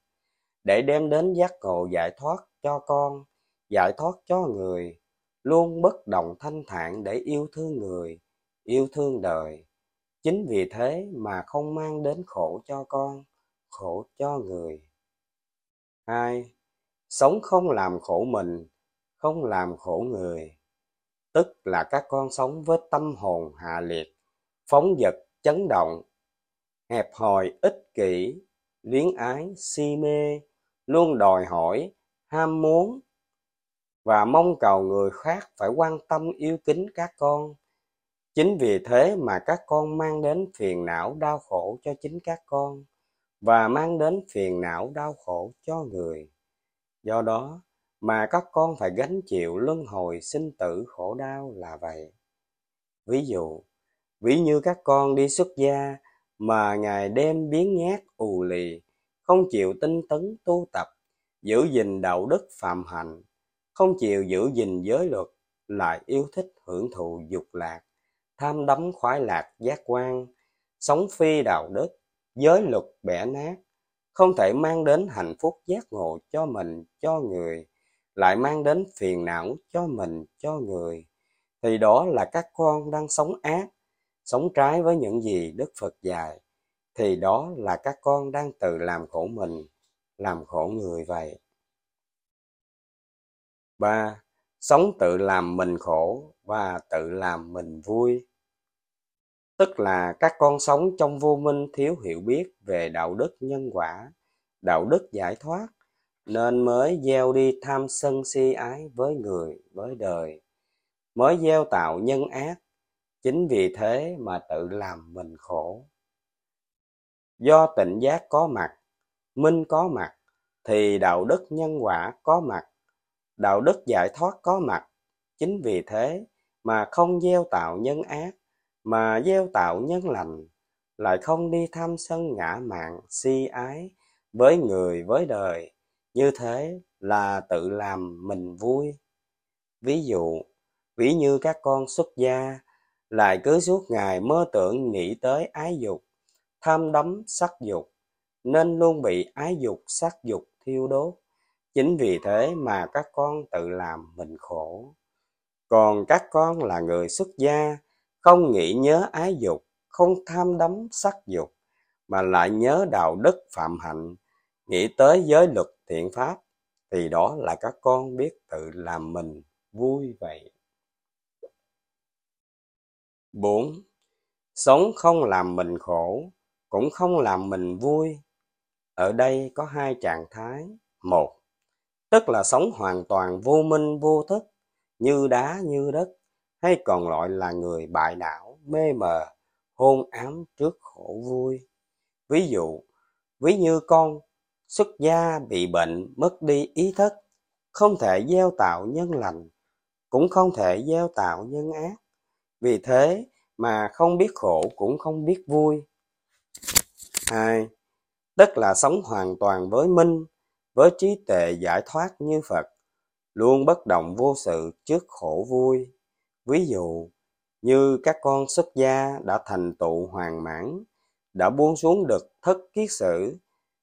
để 0.64 0.82
đem 0.82 1.10
đến 1.10 1.34
giác 1.34 1.52
ngộ 1.62 1.88
giải 1.92 2.12
thoát 2.18 2.38
cho 2.64 2.80
con, 2.80 3.24
giải 3.70 3.94
thoát 3.98 4.16
cho 4.26 4.42
người, 4.42 5.00
luôn 5.44 5.82
bất 5.82 6.08
động 6.08 6.36
thanh 6.40 6.64
thản 6.68 7.04
để 7.04 7.14
yêu 7.14 7.48
thương 7.52 7.80
người, 7.80 8.20
yêu 8.64 8.88
thương 8.94 9.22
đời. 9.22 9.66
Chính 10.24 10.46
vì 10.50 10.70
thế 10.70 11.08
mà 11.16 11.44
không 11.48 11.76
mang 11.76 12.04
đến 12.04 12.24
khổ 12.28 12.62
cho 12.66 12.84
con, 12.84 13.24
khổ 13.70 14.06
cho 14.18 14.40
người. 14.40 14.82
Hai, 16.08 16.56
sống 17.10 17.40
không 17.42 17.70
làm 17.70 18.00
khổ 18.00 18.24
mình, 18.24 18.68
không 19.18 19.44
làm 19.46 19.78
khổ 19.78 20.06
người. 20.10 20.58
Tức 21.34 21.48
là 21.66 21.84
các 21.84 22.06
con 22.08 22.32
sống 22.32 22.64
với 22.64 22.78
tâm 22.92 23.16
hồn 23.16 23.54
hạ 23.56 23.82
liệt 23.82 24.17
phóng 24.68 24.96
dật 25.00 25.16
chấn 25.42 25.68
động, 25.68 26.02
hẹp 26.90 27.10
hòi 27.14 27.54
ích 27.62 27.90
kỷ, 27.94 28.42
luyến 28.84 29.16
ái, 29.18 29.54
si 29.58 29.96
mê, 29.96 30.42
luôn 30.86 31.18
đòi 31.18 31.46
hỏi, 31.46 31.92
ham 32.28 32.62
muốn, 32.62 33.00
và 34.04 34.26
mong 34.26 34.60
cầu 34.60 34.84
người 34.84 35.10
khác 35.10 35.50
phải 35.58 35.70
quan 35.76 35.98
tâm 36.08 36.32
yêu 36.38 36.58
kính 36.66 36.86
các 36.94 37.12
con. 37.18 37.54
Chính 38.34 38.58
vì 38.58 38.80
thế 38.86 39.16
mà 39.16 39.40
các 39.46 39.60
con 39.66 39.98
mang 39.98 40.22
đến 40.22 40.52
phiền 40.58 40.86
não 40.86 41.16
đau 41.20 41.40
khổ 41.40 41.80
cho 41.84 41.94
chính 42.02 42.20
các 42.20 42.42
con, 42.46 42.86
và 43.42 43.68
mang 43.68 43.98
đến 43.98 44.26
phiền 44.30 44.62
não 44.62 44.92
đau 44.96 45.14
khổ 45.14 45.54
cho 45.62 45.84
người. 45.84 46.30
Do 47.04 47.22
đó 47.22 47.62
mà 48.02 48.28
các 48.32 48.44
con 48.52 48.76
phải 48.80 48.92
gánh 48.98 49.22
chịu 49.26 49.58
luân 49.58 49.86
hồi 49.86 50.22
sinh 50.22 50.52
tử 50.58 50.84
khổ 50.88 51.14
đau 51.14 51.54
là 51.56 51.78
vậy. 51.78 52.14
Ví 53.06 53.26
dụ 53.26 53.64
ví 54.20 54.40
như 54.40 54.60
các 54.60 54.78
con 54.84 55.16
đi 55.16 55.30
xuất 55.30 55.48
gia 55.58 55.98
mà 56.38 56.76
ngày 56.76 57.10
đêm 57.10 57.50
biến 57.50 57.78
nhát, 57.78 58.04
ù 58.18 58.44
lì, 58.44 58.82
không 59.22 59.48
chịu 59.50 59.74
tinh 59.82 60.02
tấn 60.10 60.38
tu 60.44 60.68
tập, 60.74 60.88
giữ 61.42 61.68
gìn 61.72 62.02
đạo 62.02 62.26
đức 62.26 62.48
phạm 62.60 62.84
hạnh, 62.88 63.22
không 63.74 63.94
chịu 64.00 64.24
giữ 64.24 64.50
gìn 64.54 64.82
giới 64.82 65.10
luật, 65.10 65.28
lại 65.68 66.02
yêu 66.06 66.28
thích 66.34 66.54
hưởng 66.66 66.92
thụ 66.96 67.22
dục 67.30 67.46
lạc, 67.54 67.82
tham 68.38 68.66
đắm 68.66 68.92
khoái 68.92 69.22
lạc 69.22 69.52
giác 69.60 69.82
quan, 69.86 70.28
sống 70.80 71.08
phi 71.12 71.42
đạo 71.42 71.70
đức, 71.74 71.88
giới 72.36 72.62
luật 72.62 72.84
bẻ 73.04 73.26
nát, 73.26 73.56
không 74.14 74.34
thể 74.38 74.54
mang 74.56 74.84
đến 74.84 75.08
hạnh 75.10 75.34
phúc 75.40 75.60
giác 75.66 75.88
ngộ 75.92 76.20
cho 76.32 76.46
mình, 76.46 76.84
cho 77.02 77.20
người, 77.20 77.68
lại 78.16 78.36
mang 78.36 78.64
đến 78.64 78.86
phiền 78.96 79.26
não 79.26 79.56
cho 79.74 79.88
mình, 79.88 80.26
cho 80.38 80.60
người, 80.60 81.06
thì 81.62 81.78
đó 81.78 82.06
là 82.06 82.26
các 82.26 82.46
con 82.54 82.92
đang 82.92 83.08
sống 83.08 83.34
ác 83.42 83.68
sống 84.28 84.50
trái 84.54 84.82
với 84.82 84.96
những 84.96 85.22
gì 85.22 85.52
đức 85.52 85.72
phật 85.80 85.96
dạy, 86.02 86.40
thì 86.96 87.16
đó 87.16 87.54
là 87.58 87.78
các 87.84 87.98
con 88.02 88.32
đang 88.32 88.52
tự 88.60 88.78
làm 88.78 89.08
khổ 89.08 89.28
mình, 89.28 89.68
làm 90.18 90.46
khổ 90.46 90.68
người 90.74 91.04
vậy. 91.04 91.40
Ba, 93.78 94.24
sống 94.60 94.92
tự 95.00 95.18
làm 95.18 95.58
mình 95.58 95.78
khổ 95.78 96.34
và 96.44 96.80
tự 96.90 97.10
làm 97.10 97.54
mình 97.54 97.82
vui. 97.82 98.28
Tức 99.58 99.80
là 99.80 100.14
các 100.20 100.34
con 100.40 100.60
sống 100.60 100.98
trong 100.98 101.20
vô 101.20 101.36
minh 101.36 101.68
thiếu 101.74 101.96
hiểu 102.06 102.22
biết 102.22 102.54
về 102.62 102.90
đạo 102.90 103.16
đức 103.16 103.38
nhân 103.40 103.70
quả, 103.74 104.12
đạo 104.62 104.86
đức 104.86 105.10
giải 105.12 105.36
thoát, 105.40 105.68
nên 106.26 106.66
mới 106.66 107.00
gieo 107.04 107.34
đi 107.34 107.60
tham 107.62 107.88
sân 107.90 108.26
si 108.26 108.54
ái 108.54 108.90
với 108.94 109.16
người, 109.16 109.60
với 109.72 109.96
đời, 109.96 110.42
mới 111.16 111.38
gieo 111.38 111.66
tạo 111.66 112.00
nhân 112.00 112.22
ác 112.32 112.56
chính 113.28 113.48
vì 113.48 113.74
thế 113.76 114.16
mà 114.20 114.40
tự 114.50 114.68
làm 114.70 115.14
mình 115.14 115.36
khổ. 115.38 115.86
Do 117.40 117.74
tịnh 117.78 118.02
giác 118.02 118.24
có 118.30 118.48
mặt, 118.48 118.74
minh 119.36 119.66
có 119.66 119.88
mặt, 119.88 120.16
thì 120.64 121.00
đạo 121.00 121.26
đức 121.26 121.46
nhân 121.50 121.84
quả 121.84 122.14
có 122.24 122.40
mặt, 122.40 122.64
đạo 123.38 123.62
đức 123.62 123.84
giải 123.86 124.10
thoát 124.16 124.38
có 124.42 124.60
mặt. 124.60 124.88
Chính 125.38 125.62
vì 125.64 125.82
thế 125.82 126.26
mà 126.64 126.88
không 126.92 127.22
gieo 127.22 127.46
tạo 127.52 127.78
nhân 127.78 128.04
ác, 128.04 128.32
mà 128.84 129.22
gieo 129.26 129.50
tạo 129.54 129.80
nhân 129.80 130.10
lành, 130.10 130.48
lại 130.98 131.18
không 131.22 131.52
đi 131.52 131.68
tham 131.72 131.98
sân 131.98 132.36
ngã 132.36 132.60
mạn, 132.62 133.00
si 133.10 133.46
ái 133.46 133.90
với 134.34 134.58
người, 134.58 135.04
với 135.04 135.26
đời. 135.26 135.72
Như 136.14 136.32
thế 136.40 136.82
là 137.00 137.42
tự 137.50 137.70
làm 137.70 138.28
mình 138.28 138.56
vui. 138.56 138.98
Ví 139.82 140.06
dụ, 140.06 140.42
ví 140.98 141.14
như 141.14 141.38
các 141.38 141.58
con 141.62 141.88
xuất 141.88 142.08
gia 142.16 142.60
lại 143.10 143.40
cứ 143.44 143.60
suốt 143.60 143.86
ngày 143.90 144.20
mơ 144.20 144.46
tưởng 144.54 144.92
nghĩ 144.92 145.16
tới 145.16 145.46
ái 145.46 145.78
dục, 145.80 146.04
tham 146.62 146.92
đắm 146.92 147.24
sắc 147.28 147.52
dục, 147.62 147.92
nên 148.44 148.80
luôn 148.80 149.02
bị 149.02 149.32
ái 149.34 149.58
dục, 149.60 149.84
sắc 149.88 150.16
dục 150.24 150.44
thiêu 150.66 150.88
đốt 150.88 151.14
chính 151.74 151.98
vì 151.98 152.20
thế 152.24 152.56
mà 152.56 152.86
các 152.94 153.06
con 153.12 153.46
tự 153.52 153.70
làm 153.70 154.14
mình 154.16 154.38
khổ 154.38 154.94
còn 155.68 156.06
các 156.06 156.24
con 156.32 156.64
là 156.64 156.80
người 156.80 157.10
xuất 157.10 157.28
gia, 157.38 157.78
không 158.20 158.52
nghĩ 158.52 158.74
nhớ 158.74 159.10
ái 159.12 159.38
dục, 159.40 159.66
không 159.88 160.14
tham 160.26 160.58
đắm 160.58 160.88
sắc 160.92 161.16
dục, 161.26 161.54
mà 162.08 162.22
lại 162.22 162.50
nhớ 162.50 162.86
đạo 162.92 163.16
đức 163.16 163.44
phạm 163.56 163.80
hạnh, 163.80 164.16
nghĩ 164.68 164.88
tới 164.98 165.24
giới 165.26 165.48
luật 165.48 165.68
thiện 165.90 166.12
pháp, 166.12 166.38
thì 166.92 167.10
đó 167.10 167.36
là 167.40 167.56
các 167.62 167.76
con 167.82 168.18
biết 168.18 168.34
tự 168.50 168.72
làm 168.74 169.14
mình 169.14 169.42
vui 169.72 170.18
vậy. 170.20 170.52
4. 173.42 173.74
Sống 174.56 174.92
không 174.96 175.24
làm 175.24 175.56
mình 175.56 175.78
khổ, 175.78 176.32
cũng 176.70 176.90
không 176.92 177.20
làm 177.20 177.50
mình 177.50 177.78
vui. 177.78 178.20
Ở 178.96 179.12
đây 179.12 179.52
có 179.56 179.64
hai 179.64 179.96
trạng 180.02 180.26
thái. 180.32 180.68
Một, 181.04 181.40
tức 182.10 182.30
là 182.30 182.44
sống 182.44 182.72
hoàn 182.74 183.04
toàn 183.10 183.42
vô 183.42 183.64
minh 183.64 184.00
vô 184.00 184.24
thức, 184.30 184.44
như 185.00 185.28
đá 185.28 185.60
như 185.64 185.92
đất, 185.92 186.08
hay 186.62 186.82
còn 186.86 187.08
gọi 187.08 187.30
là 187.30 187.52
người 187.52 187.88
bại 187.88 188.16
đảo 188.16 188.60
mê 188.66 188.94
mờ, 188.94 189.26
hôn 189.74 190.10
ám 190.12 190.44
trước 190.58 190.78
khổ 190.82 191.22
vui. 191.30 191.68
Ví 192.30 192.48
dụ, 192.48 192.82
ví 193.40 193.58
như 193.58 193.80
con 193.80 194.20
xuất 194.68 194.88
gia 195.00 195.40
bị 195.40 195.68
bệnh 195.68 196.14
mất 196.18 196.42
đi 196.42 196.72
ý 196.74 196.94
thức, 196.98 197.14
không 197.72 197.96
thể 198.00 198.26
gieo 198.30 198.52
tạo 198.58 198.86
nhân 198.86 199.12
lành, 199.12 199.50
cũng 200.10 200.30
không 200.30 200.52
thể 200.56 200.84
gieo 200.88 201.08
tạo 201.16 201.44
nhân 201.44 201.72
ác. 201.72 201.96
Vì 202.62 202.78
thế 202.78 203.26
mà 203.58 203.90
không 203.94 204.18
biết 204.18 204.32
khổ 204.36 204.72
cũng 204.76 204.98
không 204.98 205.26
biết 205.26 205.44
vui. 205.48 205.82
Hai, 207.32 207.68
tức 208.36 208.58
là 208.58 208.74
sống 208.74 209.02
hoàn 209.04 209.36
toàn 209.40 209.70
với 209.70 209.88
minh, 209.88 210.26
với 210.74 210.92
trí 210.98 211.24
tệ 211.28 211.52
giải 211.52 211.82
thoát 211.86 212.10
như 212.20 212.42
Phật, 212.50 212.66
luôn 213.34 213.66
bất 213.66 213.86
động 213.88 214.16
vô 214.16 214.36
sự 214.46 214.72
trước 214.84 215.06
khổ 215.08 215.46
vui. 215.50 215.92
Ví 216.46 216.66
dụ, 216.66 217.10
như 217.62 217.98
các 218.04 218.18
con 218.22 218.46
xuất 218.48 218.66
gia 218.76 219.20
đã 219.24 219.42
thành 219.46 219.76
tựu 219.76 220.08
hoàn 220.08 220.44
mãn, 220.44 220.84
đã 221.34 221.50
buông 221.50 221.76
xuống 221.76 222.08
được 222.08 222.34
thất 222.42 222.58
kiết 222.74 222.92
sử, 222.92 223.38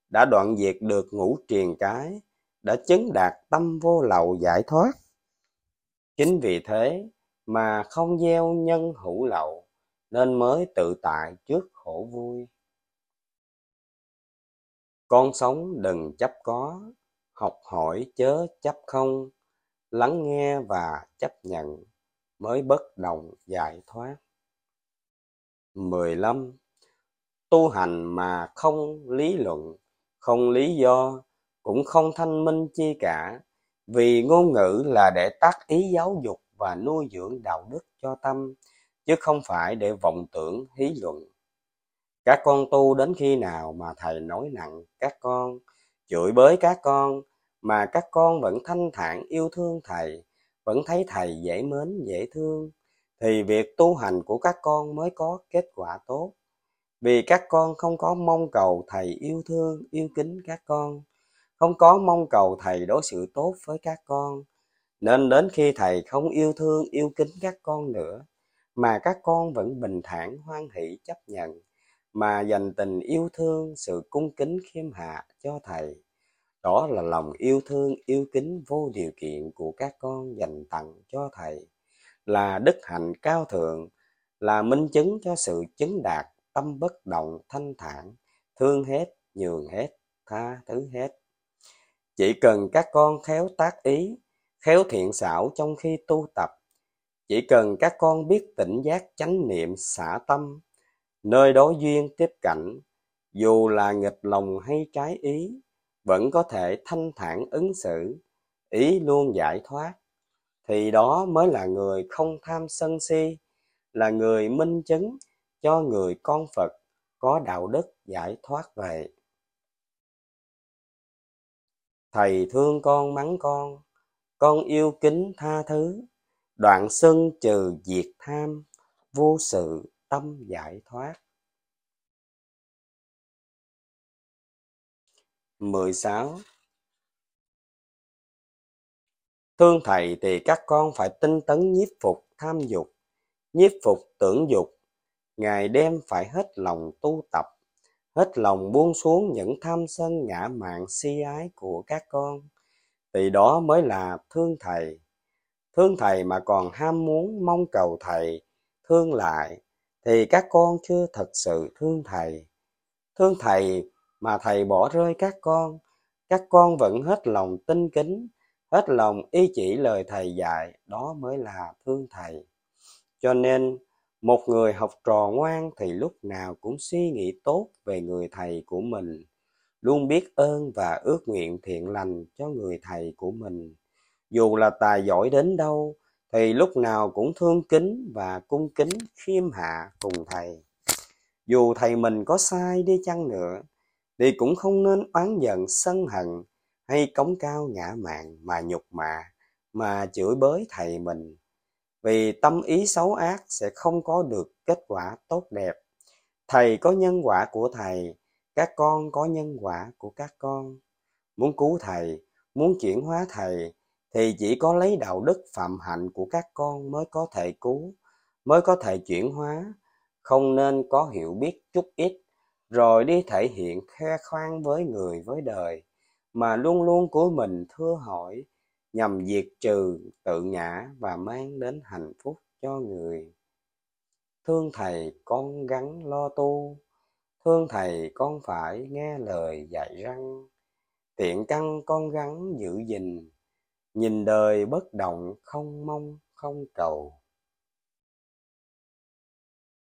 đã 0.09 0.25
đoạn 0.25 0.55
diệt 0.57 0.77
được 0.81 1.07
ngũ 1.11 1.37
triền 1.47 1.75
cái, 1.79 2.21
đã 2.63 2.75
chứng 2.87 3.13
đạt 3.13 3.33
tâm 3.49 3.79
vô 3.79 4.01
lậu 4.01 4.37
giải 4.41 4.63
thoát. 4.67 4.91
Chính 6.17 6.39
vì 6.39 6.59
thế 6.59 7.09
mà 7.45 7.83
không 7.89 8.19
gieo 8.19 8.53
nhân 8.53 8.93
hữu 9.03 9.25
lậu, 9.25 9.67
nên 10.11 10.33
mới 10.39 10.67
tự 10.75 10.95
tại 11.01 11.35
trước 11.45 11.69
khổ 11.73 12.09
vui. 12.11 12.47
Con 15.07 15.33
sống 15.33 15.81
đừng 15.81 16.17
chấp 16.17 16.33
có, 16.43 16.81
học 17.33 17.59
hỏi 17.63 18.11
chớ 18.15 18.47
chấp 18.61 18.75
không, 18.87 19.29
lắng 19.91 20.23
nghe 20.23 20.59
và 20.59 21.05
chấp 21.17 21.31
nhận 21.43 21.83
mới 22.39 22.61
bất 22.61 22.81
đồng 22.97 23.33
giải 23.45 23.81
thoát. 23.87 24.15
15. 25.73 26.53
Tu 27.49 27.69
hành 27.69 28.03
mà 28.15 28.51
không 28.55 29.09
lý 29.09 29.33
luận, 29.33 29.75
không 30.19 30.49
lý 30.49 30.75
do, 30.75 31.23
cũng 31.63 31.83
không 31.83 32.11
thanh 32.15 32.45
minh 32.45 32.67
chi 32.73 32.97
cả, 32.99 33.39
vì 33.87 34.23
ngôn 34.23 34.53
ngữ 34.53 34.83
là 34.85 35.11
để 35.15 35.29
tác 35.39 35.67
ý 35.67 35.91
giáo 35.93 36.21
dục 36.23 36.41
và 36.57 36.75
nuôi 36.75 37.07
dưỡng 37.11 37.43
đạo 37.43 37.67
đức 37.71 37.85
cho 38.01 38.15
tâm, 38.21 38.53
chứ 39.05 39.15
không 39.19 39.41
phải 39.45 39.75
để 39.75 39.93
vọng 40.01 40.25
tưởng 40.31 40.65
hí 40.77 40.93
luận. 41.01 41.23
Các 42.25 42.39
con 42.43 42.65
tu 42.71 42.93
đến 42.93 43.13
khi 43.13 43.35
nào 43.35 43.73
mà 43.73 43.93
thầy 43.97 44.19
nói 44.19 44.49
nặng 44.53 44.83
các 44.99 45.17
con, 45.19 45.59
chửi 46.07 46.31
bới 46.31 46.57
các 46.57 46.79
con, 46.83 47.21
mà 47.61 47.85
các 47.85 48.05
con 48.11 48.41
vẫn 48.41 48.57
thanh 48.65 48.89
thản 48.93 49.23
yêu 49.29 49.49
thương 49.51 49.79
thầy, 49.83 50.23
vẫn 50.63 50.81
thấy 50.85 51.05
thầy 51.07 51.41
dễ 51.41 51.63
mến 51.63 52.03
dễ 52.05 52.27
thương, 52.31 52.71
thì 53.19 53.43
việc 53.43 53.77
tu 53.77 53.95
hành 53.95 54.23
của 54.23 54.37
các 54.37 54.55
con 54.61 54.95
mới 54.95 55.09
có 55.15 55.39
kết 55.49 55.65
quả 55.75 55.99
tốt. 56.07 56.33
Vì 57.01 57.21
các 57.21 57.43
con 57.49 57.75
không 57.75 57.97
có 57.97 58.13
mong 58.13 58.51
cầu 58.51 58.85
thầy 58.87 59.05
yêu 59.05 59.41
thương, 59.45 59.83
yêu 59.91 60.07
kính 60.15 60.41
các 60.45 60.61
con, 60.65 61.01
không 61.55 61.77
có 61.77 61.97
mong 61.97 62.29
cầu 62.29 62.57
thầy 62.61 62.85
đối 62.85 63.01
xử 63.03 63.25
tốt 63.33 63.55
với 63.65 63.77
các 63.81 63.99
con, 64.05 64.43
nên 65.01 65.29
đến 65.29 65.49
khi 65.49 65.71
thầy 65.71 66.03
không 66.07 66.29
yêu 66.29 66.53
thương, 66.53 66.85
yêu 66.91 67.11
kính 67.15 67.27
các 67.41 67.55
con 67.63 67.91
nữa, 67.91 68.25
mà 68.75 68.99
các 69.03 69.17
con 69.23 69.53
vẫn 69.53 69.79
bình 69.79 70.01
thản 70.03 70.37
hoan 70.37 70.67
hỷ 70.75 70.99
chấp 71.03 71.17
nhận, 71.27 71.61
mà 72.13 72.41
dành 72.41 72.73
tình 72.73 72.99
yêu 72.99 73.29
thương, 73.33 73.75
sự 73.75 74.01
cung 74.09 74.35
kính 74.35 74.57
khiêm 74.65 74.91
hạ 74.91 75.25
cho 75.43 75.59
thầy. 75.63 75.95
Đó 76.63 76.87
là 76.87 77.01
lòng 77.01 77.31
yêu 77.37 77.61
thương, 77.65 77.95
yêu 78.05 78.25
kính 78.33 78.63
vô 78.67 78.91
điều 78.93 79.11
kiện 79.17 79.51
của 79.55 79.71
các 79.71 79.95
con 79.99 80.37
dành 80.37 80.65
tặng 80.69 80.93
cho 81.07 81.29
thầy, 81.33 81.67
là 82.25 82.59
đức 82.59 82.75
hạnh 82.83 83.13
cao 83.21 83.45
thượng, 83.45 83.89
là 84.39 84.61
minh 84.61 84.87
chứng 84.93 85.19
cho 85.21 85.35
sự 85.35 85.63
chứng 85.77 86.01
đạt 86.03 86.25
tâm 86.53 86.79
bất 86.79 87.05
động 87.05 87.39
thanh 87.49 87.73
thản, 87.77 88.15
thương 88.59 88.83
hết, 88.83 89.15
nhường 89.33 89.67
hết, 89.67 89.87
tha 90.25 90.61
thứ 90.65 90.89
hết. 90.93 91.17
Chỉ 92.15 92.33
cần 92.41 92.69
các 92.71 92.87
con 92.91 93.21
khéo 93.21 93.49
tác 93.57 93.83
ý, 93.83 94.17
khéo 94.65 94.83
thiện 94.89 95.13
xảo 95.13 95.51
trong 95.55 95.75
khi 95.75 95.97
tu 96.07 96.27
tập, 96.35 96.49
chỉ 97.27 97.41
cần 97.41 97.77
các 97.79 97.95
con 97.97 98.27
biết 98.27 98.53
tỉnh 98.57 98.81
giác 98.85 99.05
chánh 99.15 99.47
niệm 99.47 99.73
xả 99.77 100.19
tâm, 100.27 100.59
nơi 101.23 101.53
đối 101.53 101.75
duyên 101.79 102.09
tiếp 102.17 102.29
cảnh, 102.41 102.79
dù 103.33 103.69
là 103.69 103.91
nghịch 103.91 104.19
lòng 104.21 104.59
hay 104.59 104.89
trái 104.93 105.17
ý, 105.21 105.61
vẫn 106.03 106.31
có 106.31 106.43
thể 106.43 106.81
thanh 106.85 107.11
thản 107.15 107.45
ứng 107.51 107.73
xử, 107.73 108.17
ý 108.69 108.99
luôn 108.99 109.35
giải 109.35 109.61
thoát, 109.63 109.93
thì 110.67 110.91
đó 110.91 111.25
mới 111.25 111.47
là 111.47 111.65
người 111.65 112.07
không 112.09 112.37
tham 112.41 112.69
sân 112.69 112.99
si, 112.99 113.37
là 113.93 114.09
người 114.09 114.49
minh 114.49 114.83
chứng 114.83 115.17
cho 115.61 115.81
người 115.81 116.15
con 116.23 116.45
Phật 116.55 116.71
có 117.17 117.39
đạo 117.39 117.67
đức 117.67 117.95
giải 118.05 118.37
thoát 118.43 118.75
vậy. 118.75 119.13
Thầy 122.11 122.47
thương 122.51 122.81
con 122.81 123.13
mắng 123.13 123.37
con, 123.39 123.84
con 124.37 124.63
yêu 124.63 124.97
kính 125.01 125.33
tha 125.37 125.63
thứ, 125.63 126.01
đoạn 126.55 126.87
sân 126.89 127.31
trừ 127.41 127.77
diệt 127.83 128.05
tham, 128.19 128.63
vô 129.13 129.37
sự 129.39 129.91
tâm 130.09 130.43
giải 130.47 130.81
thoát. 130.85 131.13
16. 135.59 136.39
Thương 139.57 139.79
thầy 139.83 140.17
thì 140.21 140.39
các 140.39 140.59
con 140.65 140.91
phải 140.95 141.09
tinh 141.21 141.41
tấn 141.47 141.73
nhiếp 141.73 141.87
phục 142.01 142.25
tham 142.37 142.59
dục, 142.59 142.93
nhiếp 143.53 143.71
phục 143.83 143.99
tưởng 144.17 144.47
dục, 144.49 144.77
ngày 145.37 145.67
đêm 145.69 146.01
phải 146.07 146.27
hết 146.29 146.51
lòng 146.55 146.91
tu 147.01 147.23
tập, 147.31 147.45
hết 148.15 148.37
lòng 148.37 148.71
buông 148.71 148.93
xuống 148.93 149.33
những 149.33 149.55
tham 149.61 149.87
sân 149.87 150.25
ngã 150.25 150.47
mạn 150.47 150.85
si 150.89 151.21
ái 151.21 151.49
của 151.55 151.83
các 151.87 152.03
con, 152.09 152.41
thì 153.15 153.29
đó 153.29 153.59
mới 153.59 153.81
là 153.81 154.17
thương 154.29 154.55
thầy. 154.59 154.99
Thương 155.77 155.97
thầy 155.97 156.23
mà 156.23 156.39
còn 156.39 156.69
ham 156.73 157.05
muốn 157.05 157.45
mong 157.45 157.65
cầu 157.71 157.97
thầy 157.99 158.41
thương 158.89 159.13
lại, 159.13 159.61
thì 160.05 160.25
các 160.25 160.45
con 160.49 160.77
chưa 160.87 161.05
thật 161.13 161.29
sự 161.33 161.69
thương 161.79 162.03
thầy. 162.05 162.47
Thương 163.19 163.33
thầy 163.39 163.89
mà 164.19 164.37
thầy 164.37 164.65
bỏ 164.65 164.89
rơi 164.93 165.13
các 165.17 165.35
con, 165.41 165.77
các 166.29 166.41
con 166.49 166.77
vẫn 166.77 167.01
hết 167.01 167.27
lòng 167.27 167.57
tin 167.67 167.89
kính, 167.89 168.27
hết 168.71 168.89
lòng 168.89 169.21
y 169.31 169.51
chỉ 169.53 169.75
lời 169.75 170.03
thầy 170.07 170.35
dạy, 170.35 170.79
đó 170.85 171.13
mới 171.19 171.37
là 171.37 171.73
thương 171.85 172.07
thầy. 172.09 172.47
Cho 173.19 173.33
nên, 173.33 173.77
một 174.21 174.43
người 174.47 174.73
học 174.73 174.91
trò 175.03 175.29
ngoan 175.33 175.69
thì 175.77 175.91
lúc 175.91 176.13
nào 176.21 176.55
cũng 176.55 176.75
suy 176.79 177.11
nghĩ 177.11 177.39
tốt 177.43 177.69
về 177.85 178.01
người 178.01 178.27
thầy 178.31 178.63
của 178.65 178.81
mình, 178.81 179.23
luôn 179.85 180.07
biết 180.07 180.35
ơn 180.35 180.71
và 180.75 181.01
ước 181.03 181.27
nguyện 181.27 181.59
thiện 181.63 181.89
lành 181.89 182.25
cho 182.37 182.49
người 182.49 182.79
thầy 182.81 183.13
của 183.17 183.31
mình. 183.31 183.75
Dù 184.29 184.55
là 184.55 184.69
tài 184.79 185.05
giỏi 185.05 185.29
đến 185.29 185.57
đâu, 185.57 185.95
thì 186.33 186.53
lúc 186.53 186.77
nào 186.77 187.09
cũng 187.09 187.33
thương 187.35 187.63
kính 187.63 188.11
và 188.15 188.39
cung 188.39 188.69
kính 188.73 188.89
khiêm 189.15 189.51
hạ 189.51 189.91
cùng 189.99 190.25
thầy. 190.27 190.63
Dù 191.47 191.73
thầy 191.73 191.95
mình 191.95 192.25
có 192.25 192.37
sai 192.37 192.83
đi 192.83 193.01
chăng 193.03 193.27
nữa, 193.27 193.61
thì 194.19 194.31
cũng 194.37 194.55
không 194.55 194.83
nên 194.83 195.11
oán 195.13 195.39
giận 195.39 195.65
sân 195.67 196.05
hận 196.07 196.27
hay 196.87 197.11
cống 197.15 197.35
cao 197.39 197.69
ngã 197.71 197.95
mạn 197.97 198.37
mà 198.43 198.61
nhục 198.61 198.83
mạ 198.91 199.23
mà 199.73 200.05
chửi 200.13 200.35
bới 200.35 200.65
thầy 200.69 200.99
mình 200.99 201.35
vì 202.03 202.31
tâm 202.31 202.61
ý 202.61 202.85
xấu 202.87 203.13
ác 203.13 203.43
sẽ 203.47 203.69
không 203.75 204.03
có 204.03 204.23
được 204.23 204.51
kết 204.65 204.79
quả 204.87 205.17
tốt 205.27 205.43
đẹp 205.51 205.73
thầy 206.47 206.77
có 206.77 206.91
nhân 206.91 207.21
quả 207.23 207.47
của 207.51 207.69
thầy 207.73 208.15
các 208.55 208.69
con 208.75 209.11
có 209.11 209.25
nhân 209.25 209.57
quả 209.61 209.91
của 209.97 210.09
các 210.09 210.35
con. 210.37 210.77
Muốn 211.37 211.57
cứu 211.57 211.77
thầy, 211.81 212.21
muốn 212.55 212.73
chuyển 212.79 213.01
hóa 213.01 213.25
thầy, 213.29 213.73
thì 214.13 214.35
chỉ 214.39 214.55
có 214.55 214.75
lấy 214.75 214.97
đạo 214.97 215.21
đức 215.21 215.45
phạm 215.53 215.79
hạnh 215.81 216.09
của 216.11 216.27
các 216.31 216.45
con 216.53 216.91
mới 216.91 217.05
có 217.11 217.27
thể 217.35 217.53
cứu, 217.61 217.93
mới 218.45 218.61
có 218.61 218.75
thể 218.75 218.97
chuyển 218.97 219.31
hóa. 219.31 219.73
Không 220.21 220.55
nên 220.55 220.83
có 220.89 221.09
hiểu 221.13 221.33
biết 221.33 221.61
chút 221.73 221.89
ít, 221.95 222.21
rồi 222.69 223.03
đi 223.03 223.23
thể 223.27 223.47
hiện 223.47 223.81
khoe 223.87 224.17
khoang 224.29 224.63
với 224.63 224.83
người 224.83 225.21
với 225.25 225.41
đời, 225.41 225.83
mà 226.33 226.55
luôn 226.55 226.83
luôn 226.83 227.09
của 227.09 227.29
mình 227.29 227.65
thưa 227.69 227.93
hỏi, 228.05 228.43
nhằm 228.93 229.25
diệt 229.25 229.45
trừ 229.59 229.99
tự 230.23 230.41
ngã 230.43 230.89
và 230.99 231.15
mang 231.15 231.59
đến 231.59 231.81
hạnh 231.83 232.13
phúc 232.23 232.39
cho 232.61 232.79
người. 232.79 233.33
Thương 234.47 234.69
thầy 234.73 235.19
con 235.25 235.67
gắn 235.67 236.05
lo 236.05 236.29
tu 236.29 236.77
thương 237.45 237.67
thầy, 237.69 238.11
con 238.13 238.39
phải 238.43 238.87
nghe 238.89 239.17
lời 239.17 239.67
dạy 239.71 239.95
răng. 240.03 240.47
Tiện 241.15 241.45
căn 241.45 241.81
con 241.85 242.09
gắng 242.09 242.53
giữ 242.59 242.77
gìn, 242.87 243.29
nhìn 243.93 244.25
đời 244.25 244.65
bất 244.65 244.93
động, 244.93 245.35
không 245.43 245.85
mong, 245.85 246.17
không 246.33 246.65
cầu. 246.73 247.13